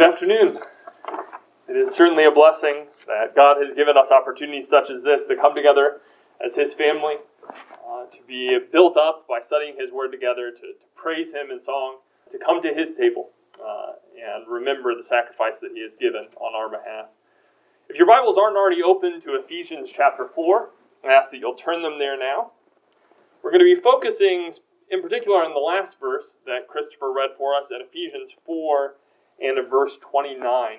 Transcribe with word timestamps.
Good 0.00 0.14
afternoon. 0.14 0.58
It 1.68 1.76
is 1.76 1.94
certainly 1.94 2.24
a 2.24 2.30
blessing 2.30 2.86
that 3.06 3.36
God 3.36 3.58
has 3.62 3.74
given 3.74 3.98
us 3.98 4.10
opportunities 4.10 4.66
such 4.66 4.88
as 4.88 5.02
this 5.02 5.24
to 5.24 5.36
come 5.36 5.54
together 5.54 6.00
as 6.42 6.56
His 6.56 6.72
family, 6.72 7.16
uh, 7.46 8.06
to 8.06 8.18
be 8.26 8.58
built 8.72 8.96
up 8.96 9.28
by 9.28 9.40
studying 9.40 9.76
His 9.78 9.92
Word 9.92 10.10
together, 10.10 10.52
to, 10.52 10.58
to 10.58 10.86
praise 10.96 11.32
Him 11.34 11.50
in 11.52 11.60
song, 11.60 11.98
to 12.32 12.38
come 12.38 12.62
to 12.62 12.72
His 12.72 12.94
table 12.94 13.28
uh, 13.62 13.92
and 14.16 14.48
remember 14.48 14.94
the 14.96 15.02
sacrifice 15.02 15.60
that 15.60 15.72
He 15.74 15.82
has 15.82 15.96
given 15.96 16.28
on 16.40 16.54
our 16.54 16.70
behalf. 16.70 17.08
If 17.90 17.98
your 17.98 18.06
Bibles 18.06 18.38
aren't 18.38 18.56
already 18.56 18.82
open 18.82 19.20
to 19.20 19.34
Ephesians 19.34 19.90
chapter 19.94 20.28
4, 20.34 20.70
I 21.04 21.08
ask 21.08 21.30
that 21.32 21.40
you'll 21.40 21.52
turn 21.52 21.82
them 21.82 21.98
there 21.98 22.18
now. 22.18 22.52
We're 23.42 23.50
going 23.50 23.68
to 23.68 23.74
be 23.74 23.78
focusing 23.78 24.50
in 24.90 25.02
particular 25.02 25.44
on 25.44 25.52
the 25.52 25.60
last 25.60 26.00
verse 26.00 26.38
that 26.46 26.68
Christopher 26.68 27.12
read 27.12 27.36
for 27.36 27.54
us 27.54 27.70
at 27.70 27.82
Ephesians 27.82 28.32
4 28.46 28.94
and 29.40 29.58
in 29.58 29.68
verse 29.68 29.98
29. 29.98 30.78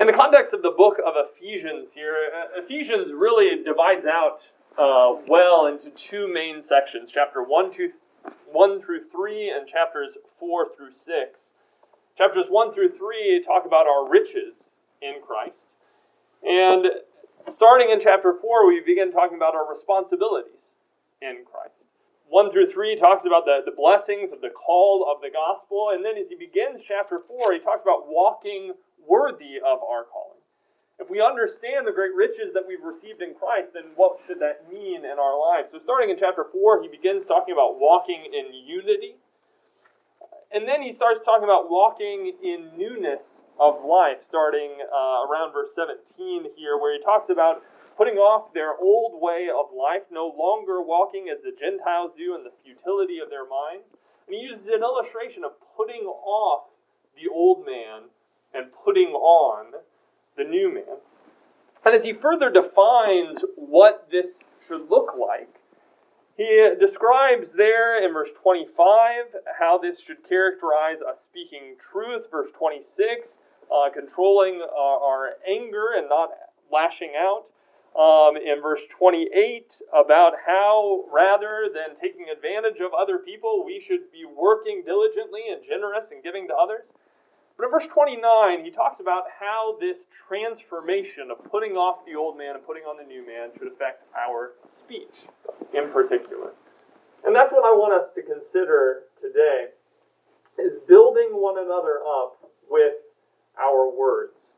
In 0.00 0.06
the 0.06 0.12
context 0.12 0.52
of 0.52 0.62
the 0.62 0.70
book 0.70 0.98
of 1.04 1.14
Ephesians 1.16 1.92
here, 1.92 2.16
Ephesians 2.56 3.12
really 3.12 3.62
divides 3.62 4.06
out 4.06 4.40
uh, 4.78 5.20
well 5.28 5.66
into 5.66 5.90
two 5.90 6.32
main 6.32 6.60
sections 6.60 7.10
chapter 7.12 7.42
1, 7.42 7.70
2, 7.70 7.90
1 8.50 8.82
through 8.82 9.04
3 9.10 9.50
and 9.50 9.68
chapters 9.68 10.16
4 10.40 10.74
through 10.76 10.92
6. 10.92 11.52
Chapters 12.18 12.46
1 12.48 12.74
through 12.74 12.90
3 12.96 13.44
talk 13.46 13.66
about 13.66 13.86
our 13.86 14.08
riches 14.08 14.72
in 15.00 15.14
Christ. 15.24 15.74
And 16.46 16.86
starting 17.48 17.90
in 17.90 18.00
chapter 18.00 18.34
4, 18.40 18.66
we 18.66 18.80
begin 18.80 19.12
talking 19.12 19.36
about 19.36 19.54
our 19.54 19.68
responsibilities 19.68 20.74
in 21.22 21.44
Christ. 21.50 21.83
1 22.28 22.50
through 22.50 22.66
3 22.66 22.96
talks 22.96 23.24
about 23.24 23.44
the, 23.44 23.60
the 23.64 23.76
blessings 23.76 24.32
of 24.32 24.40
the 24.40 24.50
call 24.50 25.06
of 25.10 25.20
the 25.20 25.30
gospel. 25.30 25.90
And 25.92 26.04
then 26.04 26.16
as 26.16 26.28
he 26.28 26.36
begins 26.36 26.80
chapter 26.86 27.20
4, 27.28 27.52
he 27.52 27.60
talks 27.60 27.82
about 27.82 28.08
walking 28.08 28.72
worthy 29.06 29.58
of 29.58 29.84
our 29.84 30.04
calling. 30.04 30.40
If 30.98 31.10
we 31.10 31.20
understand 31.20 31.86
the 31.86 31.92
great 31.92 32.14
riches 32.14 32.54
that 32.54 32.62
we've 32.66 32.82
received 32.82 33.20
in 33.20 33.34
Christ, 33.34 33.74
then 33.74 33.92
what 33.96 34.18
should 34.26 34.38
that 34.38 34.70
mean 34.72 35.04
in 35.04 35.18
our 35.18 35.34
lives? 35.34 35.70
So, 35.70 35.78
starting 35.78 36.08
in 36.08 36.16
chapter 36.16 36.46
4, 36.50 36.82
he 36.82 36.88
begins 36.88 37.26
talking 37.26 37.52
about 37.52 37.80
walking 37.80 38.22
in 38.30 38.54
unity. 38.54 39.18
And 40.54 40.68
then 40.68 40.82
he 40.82 40.92
starts 40.92 41.24
talking 41.24 41.44
about 41.44 41.68
walking 41.68 42.38
in 42.42 42.70
newness 42.78 43.42
of 43.58 43.82
life, 43.84 44.22
starting 44.22 44.78
uh, 44.86 45.26
around 45.26 45.52
verse 45.52 45.74
17 45.74 46.54
here, 46.56 46.78
where 46.78 46.94
he 46.96 47.02
talks 47.02 47.28
about 47.28 47.62
putting 47.96 48.14
off 48.14 48.52
their 48.52 48.76
old 48.76 49.20
way 49.20 49.48
of 49.48 49.66
life, 49.76 50.02
no 50.10 50.32
longer 50.36 50.82
walking 50.82 51.28
as 51.28 51.42
the 51.42 51.52
Gentiles 51.58 52.12
do 52.16 52.34
in 52.34 52.44
the 52.44 52.52
futility 52.64 53.18
of 53.18 53.30
their 53.30 53.46
minds. 53.46 53.86
And 54.26 54.34
he 54.34 54.42
uses 54.42 54.66
an 54.66 54.82
illustration 54.82 55.44
of 55.44 55.52
putting 55.76 56.02
off 56.02 56.70
the 57.14 57.30
old 57.32 57.64
man 57.64 58.10
and 58.52 58.72
putting 58.84 59.08
on 59.08 59.72
the 60.36 60.44
new 60.44 60.72
man. 60.72 60.98
And 61.84 61.94
as 61.94 62.04
he 62.04 62.12
further 62.12 62.50
defines 62.50 63.44
what 63.56 64.08
this 64.10 64.48
should 64.66 64.90
look 64.90 65.14
like, 65.18 65.60
he 66.36 66.68
describes 66.80 67.52
there 67.52 68.04
in 68.04 68.12
verse 68.12 68.30
25 68.42 69.26
how 69.58 69.78
this 69.78 70.00
should 70.00 70.28
characterize 70.28 70.98
us 71.00 71.22
speaking 71.22 71.76
truth. 71.78 72.26
Verse 72.30 72.50
26, 72.58 73.38
uh, 73.70 73.90
controlling 73.90 74.60
uh, 74.62 74.76
our 74.76 75.34
anger 75.48 75.90
and 75.96 76.08
not 76.08 76.30
lashing 76.72 77.12
out 77.16 77.44
um, 77.98 78.36
in 78.36 78.60
verse 78.60 78.82
28 78.98 79.74
about 79.94 80.32
how, 80.46 81.04
rather 81.12 81.70
than 81.72 81.94
taking 82.00 82.26
advantage 82.28 82.80
of 82.80 82.92
other 82.92 83.18
people, 83.18 83.62
we 83.64 83.80
should 83.80 84.10
be 84.10 84.24
working 84.24 84.82
diligently 84.84 85.42
and 85.50 85.62
generous 85.64 86.10
and 86.10 86.22
giving 86.22 86.48
to 86.48 86.54
others. 86.54 86.86
But 87.56 87.66
in 87.66 87.70
verse 87.70 87.86
29, 87.86 88.64
he 88.64 88.70
talks 88.70 88.98
about 88.98 89.24
how 89.38 89.76
this 89.78 90.06
transformation 90.26 91.30
of 91.30 91.38
putting 91.50 91.76
off 91.76 92.04
the 92.04 92.16
old 92.16 92.36
man 92.36 92.56
and 92.56 92.66
putting 92.66 92.82
on 92.82 92.96
the 92.96 93.04
new 93.04 93.24
man 93.24 93.50
should 93.56 93.68
affect 93.68 94.02
our 94.18 94.54
speech 94.68 95.26
in 95.72 95.90
particular. 95.92 96.50
And 97.24 97.34
that's 97.34 97.52
what 97.52 97.64
I 97.64 97.70
want 97.70 97.94
us 97.94 98.12
to 98.14 98.22
consider 98.22 99.04
today 99.22 99.68
is 100.58 100.78
building 100.88 101.30
one 101.30 101.58
another 101.58 102.00
up 102.02 102.50
with 102.68 102.94
our 103.58 103.90
words. 103.90 104.53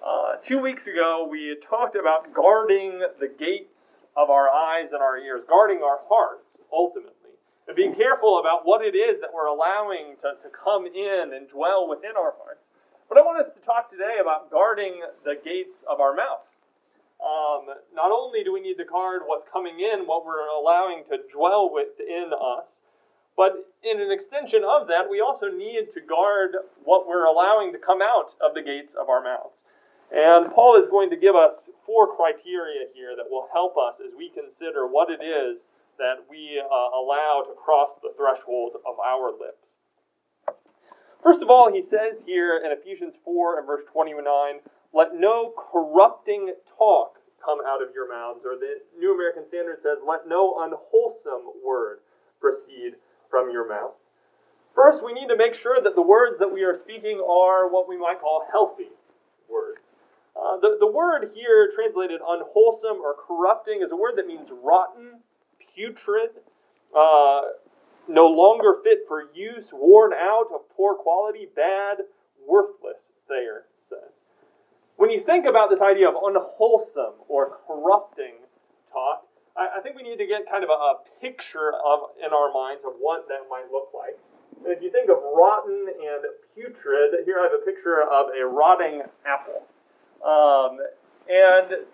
Uh, 0.00 0.36
two 0.42 0.58
weeks 0.58 0.86
ago, 0.86 1.28
we 1.30 1.54
talked 1.60 1.94
about 1.94 2.32
guarding 2.32 3.00
the 3.20 3.28
gates 3.28 3.98
of 4.16 4.30
our 4.30 4.48
eyes 4.48 4.88
and 4.92 5.02
our 5.02 5.18
ears, 5.18 5.42
guarding 5.46 5.82
our 5.84 6.00
hearts, 6.08 6.58
ultimately, 6.72 7.36
and 7.68 7.76
being 7.76 7.94
careful 7.94 8.40
about 8.40 8.64
what 8.64 8.80
it 8.82 8.96
is 8.96 9.20
that 9.20 9.28
we're 9.32 9.46
allowing 9.46 10.16
to, 10.16 10.32
to 10.40 10.48
come 10.48 10.86
in 10.86 11.32
and 11.34 11.50
dwell 11.50 11.86
within 11.86 12.12
our 12.16 12.32
hearts. 12.40 12.64
But 13.10 13.18
I 13.18 13.20
want 13.20 13.44
us 13.44 13.52
to 13.52 13.60
talk 13.60 13.90
today 13.90 14.16
about 14.22 14.50
guarding 14.50 15.02
the 15.22 15.34
gates 15.44 15.84
of 15.86 16.00
our 16.00 16.14
mouth. 16.14 16.48
Um, 17.20 17.68
not 17.94 18.10
only 18.10 18.42
do 18.42 18.54
we 18.54 18.62
need 18.62 18.78
to 18.78 18.86
guard 18.86 19.22
what's 19.26 19.46
coming 19.52 19.80
in, 19.80 20.06
what 20.06 20.24
we're 20.24 20.48
allowing 20.48 21.04
to 21.10 21.18
dwell 21.30 21.68
within 21.68 22.32
us, 22.32 22.64
but 23.36 23.68
in 23.84 24.00
an 24.00 24.10
extension 24.10 24.62
of 24.64 24.88
that, 24.88 25.10
we 25.10 25.20
also 25.20 25.48
need 25.48 25.90
to 25.92 26.00
guard 26.00 26.56
what 26.84 27.06
we're 27.06 27.26
allowing 27.26 27.72
to 27.72 27.78
come 27.78 28.00
out 28.00 28.34
of 28.40 28.54
the 28.54 28.62
gates 28.62 28.94
of 28.94 29.10
our 29.10 29.22
mouths. 29.22 29.64
And 30.12 30.50
Paul 30.52 30.76
is 30.76 30.86
going 30.88 31.10
to 31.10 31.16
give 31.16 31.36
us 31.36 31.54
four 31.86 32.16
criteria 32.16 32.86
here 32.94 33.14
that 33.16 33.30
will 33.30 33.48
help 33.52 33.76
us 33.76 34.00
as 34.04 34.12
we 34.16 34.30
consider 34.30 34.86
what 34.86 35.08
it 35.10 35.22
is 35.22 35.66
that 35.98 36.24
we 36.28 36.58
uh, 36.58 36.98
allow 36.98 37.44
to 37.46 37.54
cross 37.54 37.96
the 38.02 38.12
threshold 38.16 38.72
of 38.86 38.98
our 38.98 39.30
lips. 39.30 39.76
First 41.22 41.42
of 41.42 41.50
all, 41.50 41.70
he 41.70 41.82
says 41.82 42.24
here 42.24 42.62
in 42.64 42.72
Ephesians 42.72 43.14
4 43.24 43.58
and 43.58 43.66
verse 43.66 43.84
29, 43.92 44.24
let 44.92 45.14
no 45.14 45.52
corrupting 45.70 46.54
talk 46.78 47.18
come 47.44 47.58
out 47.66 47.82
of 47.82 47.94
your 47.94 48.08
mouths. 48.08 48.40
Or 48.44 48.56
the 48.56 48.80
New 48.98 49.14
American 49.14 49.46
Standard 49.46 49.78
says, 49.82 49.98
let 50.06 50.26
no 50.26 50.64
unwholesome 50.64 51.60
word 51.64 51.98
proceed 52.40 52.94
from 53.28 53.50
your 53.50 53.68
mouth. 53.68 53.92
First, 54.74 55.04
we 55.04 55.12
need 55.12 55.28
to 55.28 55.36
make 55.36 55.54
sure 55.54 55.80
that 55.82 55.94
the 55.94 56.02
words 56.02 56.38
that 56.38 56.52
we 56.52 56.62
are 56.62 56.74
speaking 56.74 57.20
are 57.20 57.68
what 57.68 57.88
we 57.88 57.98
might 57.98 58.20
call 58.20 58.46
healthy 58.50 58.88
words. 59.48 59.89
Uh, 60.36 60.58
the, 60.60 60.76
the 60.80 60.86
word 60.86 61.30
here 61.34 61.70
translated 61.74 62.20
unwholesome 62.26 62.98
or 63.02 63.14
corrupting 63.14 63.82
is 63.82 63.92
a 63.92 63.96
word 63.96 64.14
that 64.16 64.26
means 64.26 64.48
rotten, 64.62 65.20
putrid, 65.74 66.30
uh, 66.96 67.40
no 68.08 68.26
longer 68.26 68.78
fit 68.82 69.00
for 69.06 69.24
use, 69.34 69.70
worn 69.72 70.12
out, 70.12 70.46
of 70.54 70.60
poor 70.76 70.94
quality, 70.94 71.48
bad, 71.54 71.98
worthless, 72.46 72.98
Thayer 73.28 73.66
says. 73.88 74.10
When 74.96 75.10
you 75.10 75.20
think 75.20 75.46
about 75.46 75.70
this 75.70 75.80
idea 75.80 76.08
of 76.08 76.14
unwholesome 76.22 77.14
or 77.28 77.58
corrupting 77.66 78.34
talk, 78.92 79.26
I, 79.56 79.78
I 79.78 79.80
think 79.82 79.96
we 79.96 80.02
need 80.02 80.18
to 80.18 80.26
get 80.26 80.48
kind 80.50 80.64
of 80.64 80.70
a, 80.70 80.72
a 80.72 80.94
picture 81.20 81.72
of 81.84 82.10
in 82.18 82.32
our 82.32 82.52
minds 82.52 82.84
of 82.84 82.92
what 82.98 83.28
that 83.28 83.46
might 83.48 83.70
look 83.70 83.90
like. 83.94 84.18
If 84.66 84.82
you 84.82 84.90
think 84.90 85.08
of 85.08 85.16
rotten 85.34 85.86
and 85.88 86.24
putrid, 86.54 87.24
here 87.24 87.38
I 87.40 87.44
have 87.44 87.56
a 87.60 87.64
picture 87.64 88.02
of 88.02 88.28
a 88.36 88.44
rotting 88.44 89.02
apple. 89.24 89.64
Um, 90.20 90.78
and 91.28 91.86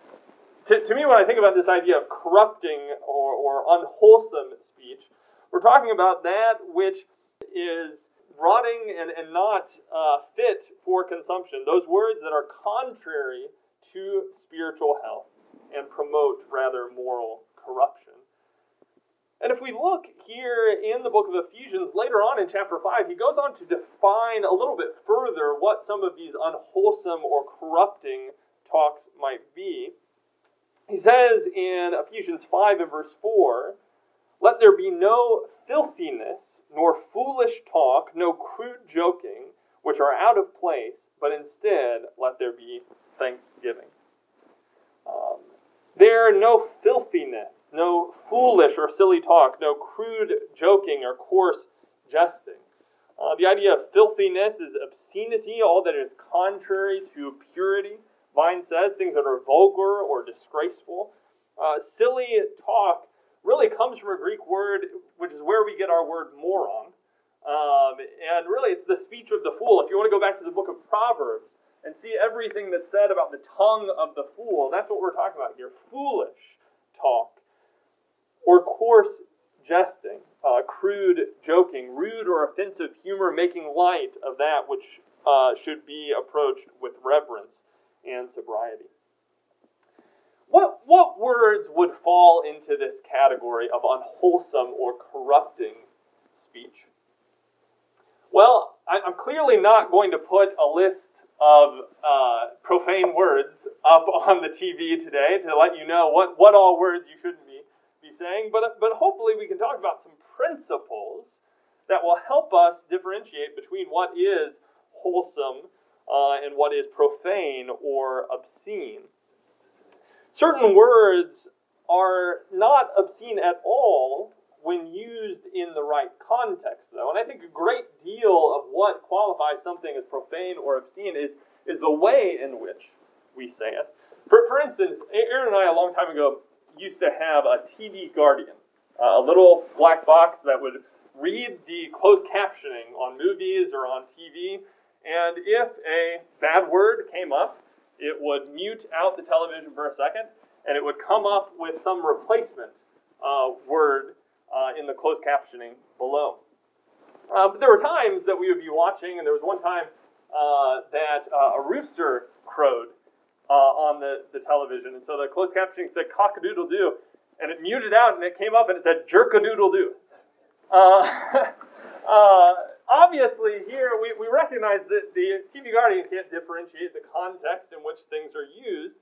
to, 0.67 0.75
to, 0.83 0.95
me, 0.95 1.07
when 1.07 1.17
I 1.17 1.25
think 1.25 1.39
about 1.39 1.55
this 1.55 1.69
idea 1.69 1.97
of 1.97 2.11
corrupting 2.11 2.99
or, 3.07 3.35
or 3.35 3.65
unwholesome 3.69 4.59
speech, 4.61 5.07
we're 5.53 5.63
talking 5.63 5.91
about 5.95 6.23
that 6.25 6.59
which 6.75 7.07
is 7.55 8.09
rotting 8.35 8.93
and, 8.99 9.11
and 9.11 9.33
not 9.33 9.71
uh, 9.95 10.27
fit 10.35 10.67
for 10.85 11.07
consumption. 11.07 11.63
Those 11.65 11.87
words 11.89 12.21
that 12.21 12.35
are 12.35 12.51
contrary 12.51 13.47
to 13.93 14.29
spiritual 14.35 14.99
health 15.03 15.31
and 15.75 15.89
promote 15.89 16.43
rather 16.51 16.91
moral 16.95 17.47
corruption. 17.55 18.16
And 19.43 19.53
if 19.53 19.61
we 19.61 19.71
look 19.73 20.07
here 20.27 20.73
in 20.73 21.03
the 21.03 21.11
book 21.11 21.27
of 21.29 21.35
Ephesians, 21.35 21.93
later 21.95 22.17
on 22.25 22.41
in 22.41 22.49
chapter 22.49 22.79
5, 22.83 23.07
he 23.09 23.15
goes 23.15 23.37
on 23.37 23.55
to 23.57 23.65
define 23.65 24.45
a 24.45 24.53
little 24.53 24.77
bit 24.77 24.97
further 25.07 25.55
what 25.59 25.83
some 25.83 26.03
of 26.03 26.17
these 26.17 26.33
unwholesome 26.35 27.25
or 27.25 27.45
corrupting 27.45 28.31
talks 28.71 29.09
might 29.21 29.55
be. 29.55 29.91
He 30.89 30.97
says 30.97 31.47
in 31.47 31.93
Ephesians 31.93 32.47
5 32.51 32.81
and 32.81 32.91
verse 32.91 33.15
4 33.21 33.75
Let 34.41 34.59
there 34.59 34.77
be 34.77 34.91
no 34.91 35.47
filthiness, 35.67 36.61
nor 36.75 37.03
foolish 37.13 37.61
talk, 37.71 38.13
no 38.15 38.33
crude 38.33 38.89
joking, 38.89 39.49
which 39.83 40.01
are 40.01 40.15
out 40.15 40.39
of 40.39 40.59
place, 40.59 40.95
but 41.21 41.33
instead 41.33 42.03
let 42.19 42.39
there 42.39 42.53
be 42.53 42.81
thanksgiving. 43.19 43.89
There 45.97 46.39
no 46.39 46.69
filthiness 46.83 47.57
no 47.77 48.15
foolish 48.29 48.73
or 48.79 48.91
silly 48.91 49.21
talk, 49.21 49.59
no 49.61 49.75
crude 49.75 50.33
joking 50.57 51.03
or 51.05 51.15
coarse 51.15 51.67
jesting. 52.11 52.55
Uh, 53.21 53.35
the 53.39 53.47
idea 53.47 53.73
of 53.73 53.91
filthiness 53.93 54.57
is 54.57 54.75
obscenity, 54.83 55.61
all 55.63 55.83
that 55.85 55.95
is 55.95 56.13
contrary 56.33 57.01
to 57.15 57.35
purity. 57.55 57.97
Vine 58.35 58.63
says 58.63 58.93
things 58.99 59.15
that 59.15 59.25
are 59.25 59.41
vulgar 59.45 60.03
or 60.03 60.25
disgraceful. 60.25 61.11
Uh, 61.63 61.81
silly 61.81 62.37
talk 62.65 63.09
really 63.45 63.69
comes 63.69 63.99
from 63.99 64.11
a 64.11 64.19
Greek 64.19 64.47
word, 64.47 64.83
which 65.17 65.33
is 65.33 65.41
where 65.43 65.65
we 65.65 65.79
get 65.79 65.89
our 65.89 66.05
word 66.05 66.29
moron. 66.39 66.93
Um, 67.47 67.97
and 68.01 68.47
really, 68.49 68.73
it's 68.73 68.87
the 68.87 68.97
speech 69.01 69.31
of 69.31 69.43
the 69.45 69.55
fool. 69.59 69.81
If 69.81 69.89
you 69.89 69.97
want 69.97 70.11
to 70.11 70.15
go 70.15 70.21
back 70.21 70.37
to 70.39 70.45
the 70.45 70.51
book 70.51 70.69
of 70.69 70.77
Proverbs 70.91 71.47
and 71.87 71.97
see 71.97 72.17
everything 72.21 72.71
that's 72.71 72.91
said 72.91 73.13
about 73.13 73.31
the 73.31 73.41
tongue 73.57 73.95
of 73.97 74.17
the 74.17 74.27
fool, 74.37 74.69
that's 74.73 74.91
what 74.91 75.01
we're 75.01 75.15
talking 75.15 75.41
about 75.41 75.55
here. 75.57 75.71
Foolish 75.91 76.59
talk. 77.01 77.31
Or 78.45 78.63
coarse 78.63 79.23
jesting, 79.67 80.19
uh, 80.45 80.63
crude 80.67 81.21
joking, 81.45 81.95
rude 81.95 82.27
or 82.27 82.45
offensive 82.45 82.91
humor, 83.03 83.33
making 83.33 83.73
light 83.75 84.15
of 84.27 84.37
that 84.39 84.63
which 84.69 85.01
uh, 85.27 85.55
should 85.55 85.87
be 85.87 86.13
approached 86.17 86.69
with 86.81 86.93
reverence 87.05 87.63
and 88.05 88.29
sobriety. 88.31 88.85
What, 90.49 90.81
what 90.87 91.19
words 91.19 91.69
would 91.71 91.93
fall 91.93 92.43
into 92.43 92.77
this 92.77 92.97
category 93.09 93.67
of 93.73 93.83
unwholesome 93.85 94.75
or 94.79 94.95
corrupting 95.13 95.75
speech? 96.33 96.87
Well, 98.33 98.77
I, 98.89 99.01
am 99.07 99.15
clearly 99.15 99.57
not 99.57 99.91
going 99.91 100.13
to 100.13 100.19
put 100.19 100.51
a 100.51 100.67
list 100.67 101.26
of 101.41 101.85
uh, 102.03 102.57
profane 102.63 103.15
words 103.15 103.67
up 103.85 104.07
on 104.29 104.43
the 104.43 104.49
TV 104.49 104.99
today 104.99 105.39
to 105.45 105.57
let 105.57 105.77
you 105.77 105.87
know 105.87 106.11
what, 106.11 106.35
what 106.39 106.55
all 106.55 106.79
words 106.79 107.05
you 107.09 107.17
shouldn't 107.21 107.47
be, 107.47 107.61
be 108.03 108.15
saying, 108.17 108.51
but, 108.53 108.79
but 108.81 108.93
hopefully 108.95 109.35
we 109.39 109.47
can 109.47 109.59
talk 109.59 109.79
about 109.79 110.03
some 110.03 110.13
principles 110.37 111.41
that 111.89 112.01
will 112.03 112.19
help 112.27 112.53
us 112.53 112.85
differentiate 112.89 113.55
between 113.55 113.87
what 113.89 114.11
is 114.17 114.61
wholesome 114.93 115.69
uh, 116.13 116.45
and 116.45 116.57
what 116.57 116.73
is 116.73 116.87
profane 116.95 117.69
or 117.83 118.27
obscene. 118.33 119.01
Certain 120.33 120.75
words 120.75 121.49
are 121.89 122.41
not 122.53 122.91
obscene 122.99 123.39
at 123.39 123.61
all 123.65 124.33
when 124.67 124.85
used 124.89 125.47
in 125.55 125.71
the 125.75 125.83
right 125.83 126.11
context, 126.19 126.91
though. 126.93 127.09
And 127.09 127.17
I 127.17 127.23
think 127.23 127.41
a 127.45 127.53
great 127.55 127.87
deal 128.03 128.51
of 128.51 128.67
what 128.73 129.01
qualifies 129.03 129.63
something 129.63 129.95
as 129.97 130.03
profane 130.11 130.57
or 130.59 130.79
obscene 130.79 131.15
is, 131.15 131.31
is 131.69 131.79
the 131.79 131.91
way 131.91 132.39
in 132.43 132.59
which 132.61 132.91
we 133.37 133.49
say 133.49 133.71
it. 133.71 133.95
For, 134.29 134.41
for 134.49 134.59
instance, 134.59 134.99
Erin 135.15 135.55
and 135.55 135.57
I, 135.57 135.71
a 135.71 135.73
long 135.73 135.95
time 135.95 136.11
ago, 136.11 136.39
used 136.77 136.99
to 136.99 137.11
have 137.17 137.45
a 137.45 137.63
TV 137.79 138.13
Guardian, 138.13 138.59
uh, 139.01 139.23
a 139.23 139.25
little 139.25 139.67
black 139.79 140.05
box 140.05 140.41
that 140.41 140.61
would 140.61 140.83
read 141.15 141.59
the 141.69 141.87
closed 141.95 142.25
captioning 142.27 142.91
on 142.99 143.17
movies 143.17 143.69
or 143.73 143.87
on 143.87 144.03
TV. 144.19 144.59
And 145.07 145.39
if 145.47 145.71
a 145.87 146.19
bad 146.41 146.69
word 146.69 147.05
came 147.13 147.33
up, 147.33 147.63
it 148.01 148.17
would 148.19 148.53
mute 148.53 148.85
out 148.93 149.17
the 149.17 149.23
television 149.23 149.71
for 149.77 149.87
a 149.87 149.95
second, 149.95 150.27
and 150.67 150.77
it 150.77 150.83
would 150.83 150.97
come 150.99 151.25
up 151.25 151.53
with 151.57 151.81
some 151.81 152.05
replacement 152.05 152.73
uh, 153.25 153.55
word 153.69 154.17
uh, 154.55 154.79
in 154.79 154.87
the 154.87 154.95
closed 154.95 155.23
captioning 155.23 155.75
below. 155.99 156.37
Uh, 157.35 157.49
but 157.49 157.61
there 157.61 157.69
were 157.69 157.83
times 157.83 158.25
that 158.27 158.37
we 158.37 158.49
would 158.49 158.61
be 158.61 158.71
watching, 158.71 159.19
and 159.19 159.27
there 159.27 159.35
was 159.35 159.43
one 159.43 159.61
time 159.61 159.85
uh, 160.31 160.81
that 160.93 161.27
uh, 161.35 161.59
a 161.59 161.69
rooster 161.69 162.29
crowed 162.47 162.89
uh, 163.51 163.53
on 163.53 164.01
the, 164.01 164.25
the 164.33 164.41
television, 164.41 164.95
and 164.95 165.03
so 165.07 165.17
the 165.17 165.27
closed 165.33 165.55
captioning 165.55 165.93
said 165.93 166.05
cock-a-doodle 166.15 166.69
doo, 166.69 166.95
and 167.41 167.51
it 167.51 167.61
muted 167.63 167.93
out, 167.93 168.15
and 168.15 168.23
it 168.23 168.39
came 168.39 168.55
up 168.55 168.69
and 168.69 168.79
it 168.79 168.83
said 168.83 169.07
jerk-a-doodle 169.09 169.73
doo. 169.73 169.93
obviously, 172.89 173.63
here 173.67 173.99
we, 174.01 174.15
we 174.19 174.27
recognize 174.31 174.81
that 174.89 175.15
the 175.15 175.43
TV 175.55 175.73
Guardian 175.73 176.07
can't 176.11 176.31
differentiate 176.31 176.95
the 176.95 177.03
context 177.11 177.73
in 177.73 177.83
which 177.83 178.01
things 178.11 178.35
are 178.35 178.47
used, 178.47 178.95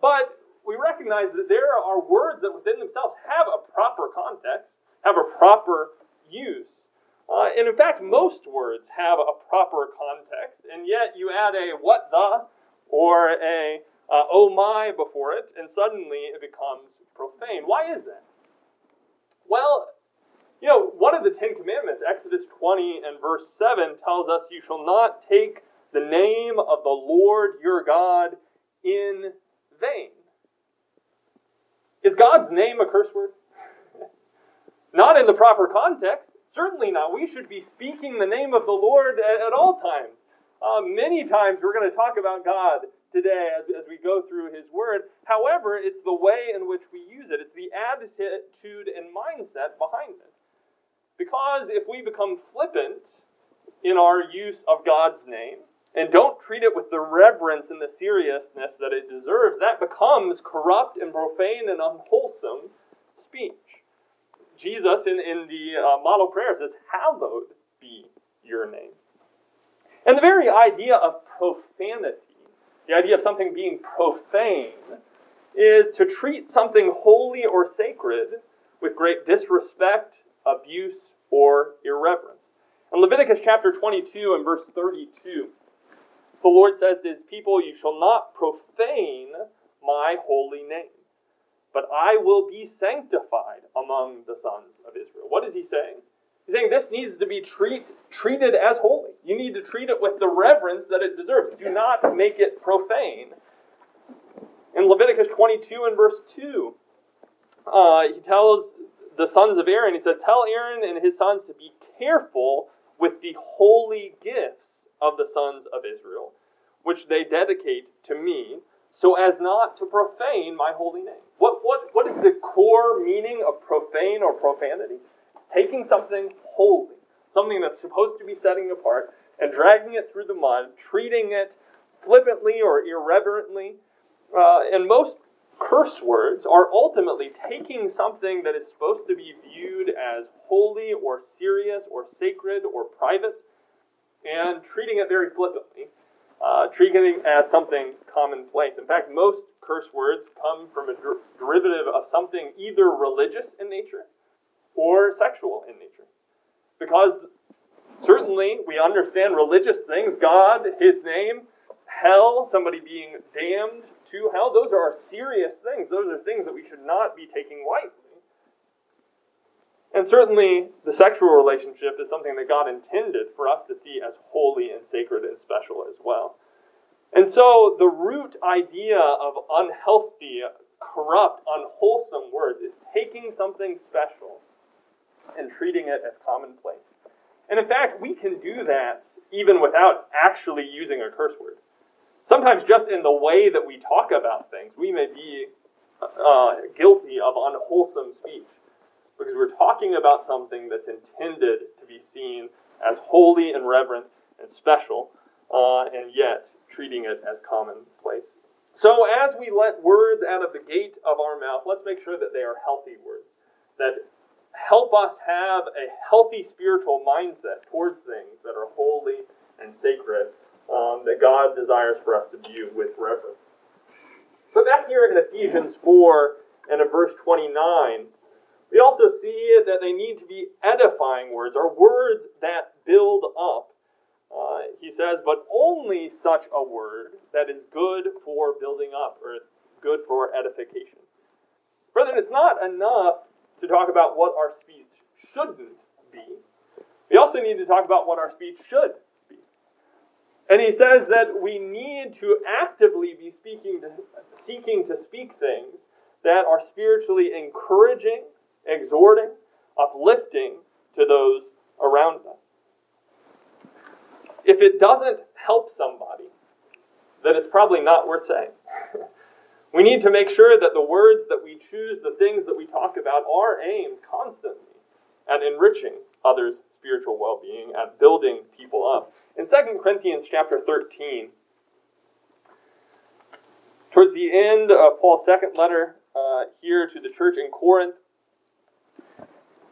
but 0.00 0.38
we 0.66 0.76
recognize 0.76 1.32
that 1.34 1.48
there 1.48 1.72
are 1.72 2.00
words 2.00 2.40
that 2.42 2.52
within 2.52 2.78
themselves 2.78 3.14
have 3.26 3.46
a 3.48 3.60
proper 3.72 4.08
context, 4.14 4.80
have 5.04 5.16
a 5.16 5.26
proper 5.38 5.90
use. 6.28 6.88
Uh, 7.28 7.48
and 7.56 7.68
in 7.68 7.76
fact, 7.76 8.02
most 8.02 8.46
words 8.46 8.88
have 8.96 9.18
a 9.18 9.38
proper 9.48 9.88
context, 9.94 10.62
and 10.72 10.86
yet 10.86 11.14
you 11.16 11.30
add 11.30 11.54
a 11.54 11.78
what 11.80 12.08
the 12.10 12.46
or 12.88 13.30
a 13.30 13.78
uh, 14.10 14.26
oh 14.32 14.50
my 14.50 14.90
before 14.90 15.32
it, 15.32 15.50
and 15.56 15.70
suddenly 15.70 16.34
it 16.34 16.40
becomes 16.40 17.00
profane. 17.14 17.62
Why 17.64 17.94
is 17.94 18.04
that? 18.04 18.24
Well, 19.48 19.86
you 20.60 20.68
know, 20.68 20.90
one 20.98 21.14
of 21.14 21.24
the 21.24 21.30
Ten 21.30 21.54
Commandments, 21.54 22.02
Exodus 22.08 22.42
20 22.58 23.02
and 23.06 23.20
verse 23.20 23.48
7, 23.56 23.96
tells 24.04 24.28
us, 24.28 24.46
You 24.50 24.60
shall 24.60 24.84
not 24.84 25.26
take 25.28 25.62
the 25.92 26.00
name 26.00 26.58
of 26.58 26.82
the 26.82 26.90
Lord 26.90 27.52
your 27.62 27.84
God 27.84 28.32
in 28.84 29.32
vain. 29.80 30.10
Is 32.02 32.14
God's 32.14 32.50
name 32.50 32.80
a 32.80 32.86
curse 32.86 33.08
word? 33.14 33.30
not 34.94 35.18
in 35.18 35.26
the 35.26 35.34
proper 35.34 35.68
context. 35.68 36.30
Certainly 36.48 36.90
not. 36.90 37.14
We 37.14 37.26
should 37.26 37.48
be 37.48 37.60
speaking 37.60 38.18
the 38.18 38.26
name 38.26 38.54
of 38.54 38.66
the 38.66 38.72
Lord 38.72 39.18
at, 39.18 39.46
at 39.46 39.52
all 39.52 39.80
times. 39.80 40.16
Uh, 40.60 40.80
many 40.82 41.24
times 41.24 41.60
we're 41.62 41.72
going 41.72 41.88
to 41.88 41.96
talk 41.96 42.16
about 42.18 42.44
God 42.44 42.80
today 43.12 43.48
as, 43.58 43.66
as 43.70 43.88
we 43.88 43.98
go 43.98 44.22
through 44.28 44.52
His 44.52 44.66
Word. 44.72 45.02
However, 45.24 45.76
it's 45.76 46.02
the 46.02 46.14
way 46.14 46.52
in 46.54 46.68
which 46.68 46.82
we 46.92 47.00
use 47.00 47.30
it, 47.30 47.40
it's 47.40 47.54
the 47.54 47.70
attitude 47.72 48.88
and 48.88 49.14
mindset 49.14 49.78
behind 49.78 50.20
it. 50.20 50.32
Because 51.18 51.68
if 51.68 51.84
we 51.88 52.02
become 52.02 52.38
flippant 52.52 53.04
in 53.84 53.96
our 53.96 54.22
use 54.32 54.64
of 54.68 54.84
God's 54.84 55.24
name, 55.26 55.58
and 55.94 56.10
don't 56.10 56.40
treat 56.40 56.62
it 56.62 56.74
with 56.74 56.90
the 56.90 57.00
reverence 57.00 57.70
and 57.70 57.80
the 57.80 57.92
seriousness 57.92 58.76
that 58.78 58.92
it 58.92 59.10
deserves, 59.10 59.58
that 59.58 59.80
becomes 59.80 60.40
corrupt 60.44 60.96
and 60.96 61.12
profane 61.12 61.68
and 61.68 61.80
unwholesome 61.80 62.70
speech. 63.14 63.52
Jesus 64.56 65.06
in, 65.06 65.18
in 65.20 65.48
the 65.48 65.72
uh, 65.78 66.02
model 66.02 66.28
prayer 66.28 66.56
says, 66.58 66.72
Hallowed 66.92 67.54
be 67.80 68.06
your 68.44 68.70
name. 68.70 68.90
And 70.06 70.16
the 70.16 70.22
very 70.22 70.48
idea 70.48 70.96
of 70.96 71.24
profanity, 71.26 72.18
the 72.86 72.94
idea 72.94 73.14
of 73.14 73.22
something 73.22 73.52
being 73.54 73.78
profane, 73.78 74.98
is 75.54 75.88
to 75.96 76.04
treat 76.06 76.48
something 76.48 76.92
holy 76.96 77.44
or 77.46 77.68
sacred 77.68 78.28
with 78.80 78.96
great 78.96 79.26
disrespect, 79.26 80.18
abuse, 80.46 81.12
or 81.30 81.74
irreverence. 81.84 82.52
In 82.92 83.00
Leviticus 83.00 83.40
chapter 83.42 83.72
22 83.72 84.34
and 84.36 84.44
verse 84.44 84.62
32, 84.74 85.48
the 86.42 86.48
Lord 86.48 86.78
says 86.78 86.98
to 87.02 87.08
his 87.08 87.20
people, 87.28 87.60
You 87.60 87.74
shall 87.74 87.98
not 87.98 88.34
profane 88.34 89.32
my 89.82 90.16
holy 90.26 90.62
name, 90.62 90.90
but 91.72 91.88
I 91.94 92.16
will 92.16 92.48
be 92.48 92.66
sanctified 92.66 93.62
among 93.76 94.24
the 94.26 94.36
sons 94.42 94.74
of 94.86 94.96
Israel. 94.96 95.26
What 95.28 95.46
is 95.46 95.54
he 95.54 95.64
saying? 95.66 95.96
He's 96.46 96.54
saying 96.54 96.70
this 96.70 96.90
needs 96.90 97.18
to 97.18 97.26
be 97.26 97.40
treat, 97.40 97.92
treated 98.10 98.54
as 98.54 98.78
holy. 98.78 99.10
You 99.24 99.36
need 99.36 99.54
to 99.54 99.62
treat 99.62 99.90
it 99.90 100.00
with 100.00 100.18
the 100.18 100.28
reverence 100.28 100.88
that 100.88 101.02
it 101.02 101.16
deserves. 101.16 101.50
Do 101.58 101.70
not 101.70 102.16
make 102.16 102.38
it 102.38 102.62
profane. 102.62 103.28
In 104.76 104.88
Leviticus 104.88 105.28
22 105.28 105.84
and 105.84 105.96
verse 105.96 106.22
2, 106.34 106.74
uh, 107.66 108.02
he 108.14 108.20
tells 108.20 108.74
the 109.16 109.26
sons 109.26 109.58
of 109.58 109.68
Aaron, 109.68 109.94
he 109.94 110.00
says, 110.00 110.16
Tell 110.24 110.44
Aaron 110.48 110.82
and 110.84 111.02
his 111.04 111.18
sons 111.18 111.46
to 111.46 111.54
be 111.54 111.72
careful 111.98 112.68
with 112.98 113.20
the 113.20 113.36
holy 113.38 114.14
gifts 114.22 114.79
of 115.00 115.16
the 115.16 115.26
sons 115.26 115.66
of 115.72 115.82
Israel, 115.84 116.32
which 116.82 117.08
they 117.08 117.24
dedicate 117.24 117.88
to 118.04 118.14
me, 118.14 118.58
so 118.90 119.14
as 119.14 119.38
not 119.40 119.76
to 119.76 119.86
profane 119.86 120.56
my 120.56 120.72
holy 120.74 121.02
name. 121.02 121.22
What, 121.38 121.60
what, 121.62 121.88
what 121.92 122.06
is 122.06 122.14
the 122.22 122.38
core 122.42 123.02
meaning 123.02 123.42
of 123.46 123.60
profane 123.60 124.22
or 124.22 124.32
profanity? 124.32 124.96
It's 125.36 125.46
taking 125.54 125.84
something 125.84 126.30
holy, 126.44 126.96
something 127.32 127.60
that's 127.60 127.80
supposed 127.80 128.18
to 128.18 128.24
be 128.24 128.34
setting 128.34 128.70
apart, 128.70 129.14
and 129.38 129.52
dragging 129.52 129.94
it 129.94 130.10
through 130.12 130.24
the 130.24 130.34
mud, 130.34 130.76
treating 130.76 131.30
it 131.32 131.52
flippantly 132.04 132.60
or 132.62 132.82
irreverently. 132.82 133.74
Uh, 134.36 134.60
and 134.72 134.86
most 134.86 135.18
curse 135.58 136.00
words 136.02 136.46
are 136.46 136.72
ultimately 136.72 137.30
taking 137.48 137.88
something 137.88 138.42
that 138.42 138.54
is 138.54 138.66
supposed 138.68 139.06
to 139.06 139.14
be 139.14 139.34
viewed 139.48 139.90
as 139.90 140.24
holy 140.46 140.92
or 140.92 141.22
serious 141.22 141.84
or 141.90 142.06
sacred 142.18 142.62
or 142.64 142.84
private 142.84 143.34
and 144.24 144.62
treating 144.62 144.98
it 144.98 145.08
very 145.08 145.30
flippantly, 145.30 145.88
uh, 146.44 146.68
treating 146.68 146.96
it 146.96 147.24
as 147.26 147.50
something 147.50 147.94
commonplace. 148.12 148.72
In 148.78 148.86
fact, 148.86 149.10
most 149.10 149.46
curse 149.60 149.90
words 149.92 150.28
come 150.40 150.68
from 150.72 150.88
a 150.88 150.94
der- 150.94 151.20
derivative 151.38 151.86
of 151.92 152.06
something 152.06 152.52
either 152.58 152.90
religious 152.90 153.54
in 153.60 153.68
nature 153.68 154.06
or 154.74 155.12
sexual 155.12 155.64
in 155.68 155.74
nature. 155.78 156.06
Because 156.78 157.24
certainly 157.98 158.58
we 158.66 158.78
understand 158.78 159.36
religious 159.36 159.82
things, 159.82 160.14
God, 160.20 160.66
His 160.78 161.02
name, 161.02 161.42
hell, 161.86 162.46
somebody 162.46 162.80
being 162.80 163.18
damned 163.34 163.84
to 164.10 164.30
hell, 164.32 164.52
those 164.52 164.72
are 164.72 164.92
serious 164.92 165.60
things. 165.60 165.90
Those 165.90 166.08
are 166.08 166.18
things 166.18 166.44
that 166.44 166.54
we 166.54 166.66
should 166.66 166.84
not 166.84 167.16
be 167.16 167.26
taking 167.32 167.64
lightly. 167.68 167.99
And 170.00 170.08
certainly, 170.08 170.68
the 170.86 170.94
sexual 170.94 171.28
relationship 171.28 171.98
is 172.00 172.08
something 172.08 172.34
that 172.36 172.48
God 172.48 172.70
intended 172.70 173.26
for 173.36 173.46
us 173.46 173.60
to 173.68 173.76
see 173.76 174.00
as 174.00 174.14
holy 174.30 174.70
and 174.70 174.80
sacred 174.82 175.24
and 175.24 175.38
special 175.38 175.84
as 175.86 175.96
well. 176.02 176.36
And 177.12 177.28
so, 177.28 177.76
the 177.78 177.86
root 177.86 178.34
idea 178.42 178.98
of 178.98 179.34
unhealthy, 179.52 180.40
corrupt, 180.80 181.42
unwholesome 181.46 182.32
words 182.32 182.62
is 182.62 182.72
taking 182.94 183.30
something 183.30 183.78
special 183.90 184.40
and 185.38 185.52
treating 185.52 185.88
it 185.88 186.00
as 186.06 186.14
commonplace. 186.24 186.94
And 187.50 187.60
in 187.60 187.68
fact, 187.68 188.00
we 188.00 188.14
can 188.14 188.40
do 188.40 188.64
that 188.64 189.04
even 189.30 189.60
without 189.60 190.06
actually 190.14 190.66
using 190.66 191.02
a 191.02 191.14
curse 191.14 191.34
word. 191.38 191.58
Sometimes, 192.24 192.64
just 192.64 192.88
in 192.88 193.02
the 193.02 193.12
way 193.12 193.50
that 193.50 193.66
we 193.66 193.76
talk 193.76 194.12
about 194.18 194.50
things, 194.50 194.72
we 194.78 194.92
may 194.92 195.08
be 195.14 195.48
uh, 196.00 196.54
guilty 196.74 197.18
of 197.20 197.34
unwholesome 197.36 198.14
speech 198.14 198.48
because 199.20 199.34
we're 199.36 199.54
talking 199.54 199.94
about 199.94 200.26
something 200.26 200.68
that's 200.68 200.88
intended 200.88 201.70
to 201.78 201.86
be 201.86 202.00
seen 202.00 202.48
as 202.82 202.98
holy 203.04 203.52
and 203.52 203.68
reverent 203.68 204.06
and 204.40 204.50
special, 204.50 205.10
uh, 205.54 205.84
and 205.94 206.10
yet 206.14 206.48
treating 206.68 207.04
it 207.04 207.22
as 207.30 207.38
commonplace. 207.48 208.34
So, 208.72 209.04
as 209.04 209.34
we 209.38 209.50
let 209.50 209.82
words 209.82 210.22
out 210.22 210.42
of 210.42 210.52
the 210.52 210.64
gate 210.66 210.94
of 211.04 211.20
our 211.20 211.38
mouth, 211.38 211.62
let's 211.66 211.82
make 211.84 212.02
sure 212.02 212.18
that 212.18 212.32
they 212.32 212.40
are 212.40 212.56
healthy 212.64 212.96
words 213.04 213.26
that 213.78 213.94
help 214.52 214.92
us 214.94 215.18
have 215.26 215.64
a 215.68 215.88
healthy 216.08 216.42
spiritual 216.42 217.04
mindset 217.06 217.68
towards 217.70 218.00
things 218.00 218.38
that 218.44 218.50
are 218.50 218.68
holy 218.76 219.22
and 219.60 219.72
sacred 219.72 220.28
um, 220.72 221.02
that 221.04 221.20
God 221.20 221.56
desires 221.56 221.96
for 222.04 222.14
us 222.14 222.26
to 222.30 222.38
view 222.48 222.70
with 222.74 222.90
reverence. 222.98 223.40
But 224.54 224.66
back 224.66 224.88
here 224.88 225.08
in 225.10 225.16
Ephesians 225.16 225.76
4 225.76 226.36
and 226.70 226.80
in 226.80 226.88
verse 226.90 227.14
29, 227.14 228.06
we 228.72 228.78
also 228.80 229.08
see 229.08 229.60
that 229.66 229.78
they 229.80 229.92
need 229.92 230.18
to 230.18 230.26
be 230.26 230.46
edifying 230.62 231.34
words, 231.34 231.56
or 231.56 231.74
words 231.74 232.26
that 232.40 232.74
build 232.86 233.24
up. 233.38 233.68
Uh, 234.30 234.60
he 234.80 234.92
says, 234.92 235.18
but 235.24 235.44
only 235.52 236.08
such 236.08 236.44
a 236.54 236.62
word 236.62 237.12
that 237.32 237.50
is 237.50 237.64
good 237.72 238.04
for 238.24 238.54
building 238.60 238.90
up, 238.94 239.18
or 239.24 239.38
good 239.80 240.00
for 240.06 240.30
edification. 240.34 240.98
Brethren, 241.92 242.16
it's 242.16 242.30
not 242.30 242.62
enough 242.64 243.26
to 243.60 243.66
talk 243.66 243.88
about 243.90 244.16
what 244.16 244.32
our 244.38 244.54
speech 244.60 244.86
shouldn't 245.32 245.76
be. 246.12 246.24
We 247.10 247.16
also 247.16 247.40
need 247.40 247.58
to 247.58 247.66
talk 247.66 247.84
about 247.84 248.06
what 248.06 248.18
our 248.18 248.30
speech 248.30 248.60
should 248.68 248.92
be. 249.28 249.36
And 250.48 250.60
he 250.60 250.72
says 250.72 251.08
that 251.08 251.40
we 251.40 251.58
need 251.58 252.14
to 252.20 252.38
actively 252.60 253.14
be 253.18 253.30
speaking 253.30 253.80
to, 253.80 253.88
seeking 254.32 254.84
to 254.84 254.96
speak 254.96 255.32
things 255.40 255.80
that 256.22 256.44
are 256.46 256.60
spiritually 256.60 257.30
encouraging, 257.36 258.22
exhorting, 258.70 259.30
uplifting 259.78 260.56
to 260.96 261.04
those 261.06 261.42
around 261.82 262.20
us. 262.20 262.38
If 264.44 264.62
it 264.62 264.80
doesn't 264.80 265.20
help 265.34 265.70
somebody, 265.70 266.24
then 267.22 267.36
it's 267.36 267.46
probably 267.46 267.80
not 267.80 268.08
worth 268.08 268.24
saying. 268.24 268.50
We 269.72 269.84
need 269.84 270.00
to 270.00 270.10
make 270.10 270.28
sure 270.28 270.58
that 270.58 270.74
the 270.74 270.82
words 270.82 271.22
that 271.28 271.40
we 271.44 271.56
choose, 271.56 272.02
the 272.02 272.16
things 272.18 272.44
that 272.46 272.56
we 272.56 272.66
talk 272.66 272.96
about, 273.00 273.22
are 273.32 273.62
aimed 273.62 273.98
constantly 274.08 274.58
at 275.30 275.42
enriching 275.42 275.94
others' 276.24 276.64
spiritual 276.72 277.18
well-being, 277.18 277.72
at 277.80 277.98
building 278.00 278.40
people 278.56 278.84
up. 278.84 279.12
In 279.38 279.46
2 279.46 279.78
Corinthians 279.80 280.26
chapter 280.28 280.60
13, 280.66 281.28
towards 283.92 284.12
the 284.12 284.36
end 284.36 284.72
of 284.72 285.00
Paul's 285.00 285.24
second 285.24 285.56
letter 285.56 285.96
uh, 286.16 286.44
here 286.60 286.88
to 286.88 287.00
the 287.00 287.08
church 287.08 287.36
in 287.38 287.50
Corinth, 287.52 287.94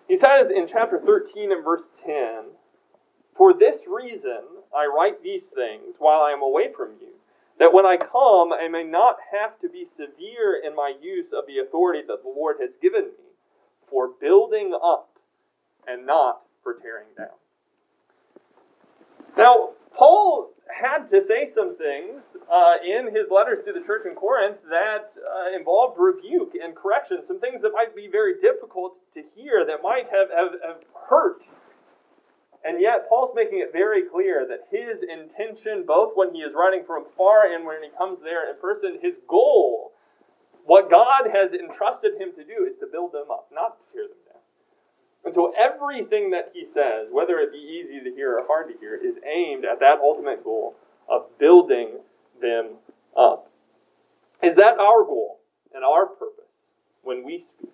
he 0.08 0.16
says 0.16 0.50
in 0.50 0.66
chapter 0.66 0.98
13 0.98 1.52
and 1.52 1.62
verse 1.62 1.90
10, 2.04 2.44
For 3.36 3.52
this 3.52 3.82
reason 3.86 4.40
I 4.74 4.86
write 4.86 5.22
these 5.22 5.48
things 5.48 5.96
while 5.98 6.22
I 6.22 6.32
am 6.32 6.42
away 6.42 6.72
from 6.74 6.92
you 7.00 7.08
that 7.58 7.74
when 7.74 7.84
I 7.84 7.96
come, 7.96 8.52
I 8.52 8.68
may 8.68 8.84
not 8.84 9.16
have 9.32 9.58
to 9.60 9.68
be 9.68 9.84
severe 9.84 10.60
in 10.64 10.74
my 10.74 10.94
use 11.00 11.32
of 11.32 11.46
the 11.46 11.58
authority 11.58 12.02
that 12.06 12.22
the 12.22 12.28
Lord 12.28 12.56
has 12.60 12.70
given 12.80 13.04
me 13.04 13.34
for 13.90 14.10
building 14.20 14.78
up 14.82 15.18
and 15.86 16.06
not 16.06 16.42
for 16.62 16.74
tearing 16.74 17.08
down. 17.16 17.28
Now, 19.36 19.70
Paul 19.94 20.50
had 20.70 21.08
to 21.08 21.20
say 21.20 21.44
some 21.44 21.76
things 21.76 22.22
uh, 22.52 22.74
in 22.84 23.14
his 23.14 23.30
letters 23.30 23.58
to 23.64 23.72
the 23.72 23.80
church 23.80 24.06
in 24.06 24.14
Corinth 24.14 24.58
that 24.70 25.10
uh, 25.16 25.56
involved 25.56 25.96
rebuke 25.98 26.52
and 26.62 26.74
correction, 26.76 27.24
some 27.24 27.40
things 27.40 27.62
that 27.62 27.72
might 27.72 27.94
be 27.96 28.08
very 28.10 28.38
difficult 28.38 28.96
to 29.14 29.22
hear, 29.34 29.64
that 29.66 29.82
might 29.82 30.06
have, 30.10 30.28
have, 30.30 30.60
have 30.62 30.82
hurt 31.08 31.42
and 32.64 32.80
yet, 32.80 33.08
Paul's 33.08 33.34
making 33.34 33.60
it 33.60 33.72
very 33.72 34.02
clear 34.02 34.46
that 34.46 34.66
his 34.70 35.02
intention, 35.02 35.84
both 35.86 36.12
when 36.14 36.34
he 36.34 36.40
is 36.40 36.52
writing 36.54 36.82
from 36.84 37.06
far 37.16 37.46
and 37.54 37.64
when 37.64 37.82
he 37.82 37.88
comes 37.96 38.20
there 38.20 38.50
in 38.50 38.60
person, 38.60 38.98
his 39.00 39.18
goal, 39.28 39.92
what 40.64 40.90
God 40.90 41.30
has 41.32 41.52
entrusted 41.52 42.20
him 42.20 42.32
to 42.36 42.44
do, 42.44 42.66
is 42.68 42.76
to 42.78 42.86
build 42.90 43.12
them 43.12 43.30
up, 43.30 43.48
not 43.52 43.78
to 43.78 43.92
tear 43.92 44.02
them 44.02 44.18
down. 44.26 44.27
And 45.24 45.34
so, 45.34 45.52
everything 45.58 46.30
that 46.30 46.52
he 46.54 46.64
says, 46.72 47.08
whether 47.10 47.38
it 47.38 47.52
be 47.52 47.58
easy 47.58 48.00
to 48.02 48.14
hear 48.14 48.34
or 48.34 48.46
hard 48.46 48.68
to 48.68 48.78
hear, 48.78 48.94
is 48.94 49.16
aimed 49.26 49.64
at 49.64 49.80
that 49.80 49.98
ultimate 50.02 50.44
goal 50.44 50.76
of 51.08 51.26
building 51.38 51.98
them 52.40 52.76
up. 53.16 53.50
Is 54.42 54.54
that 54.56 54.78
our 54.78 55.04
goal 55.04 55.40
and 55.74 55.84
our 55.84 56.06
purpose 56.06 56.44
when 57.02 57.24
we 57.24 57.40
speak? 57.40 57.72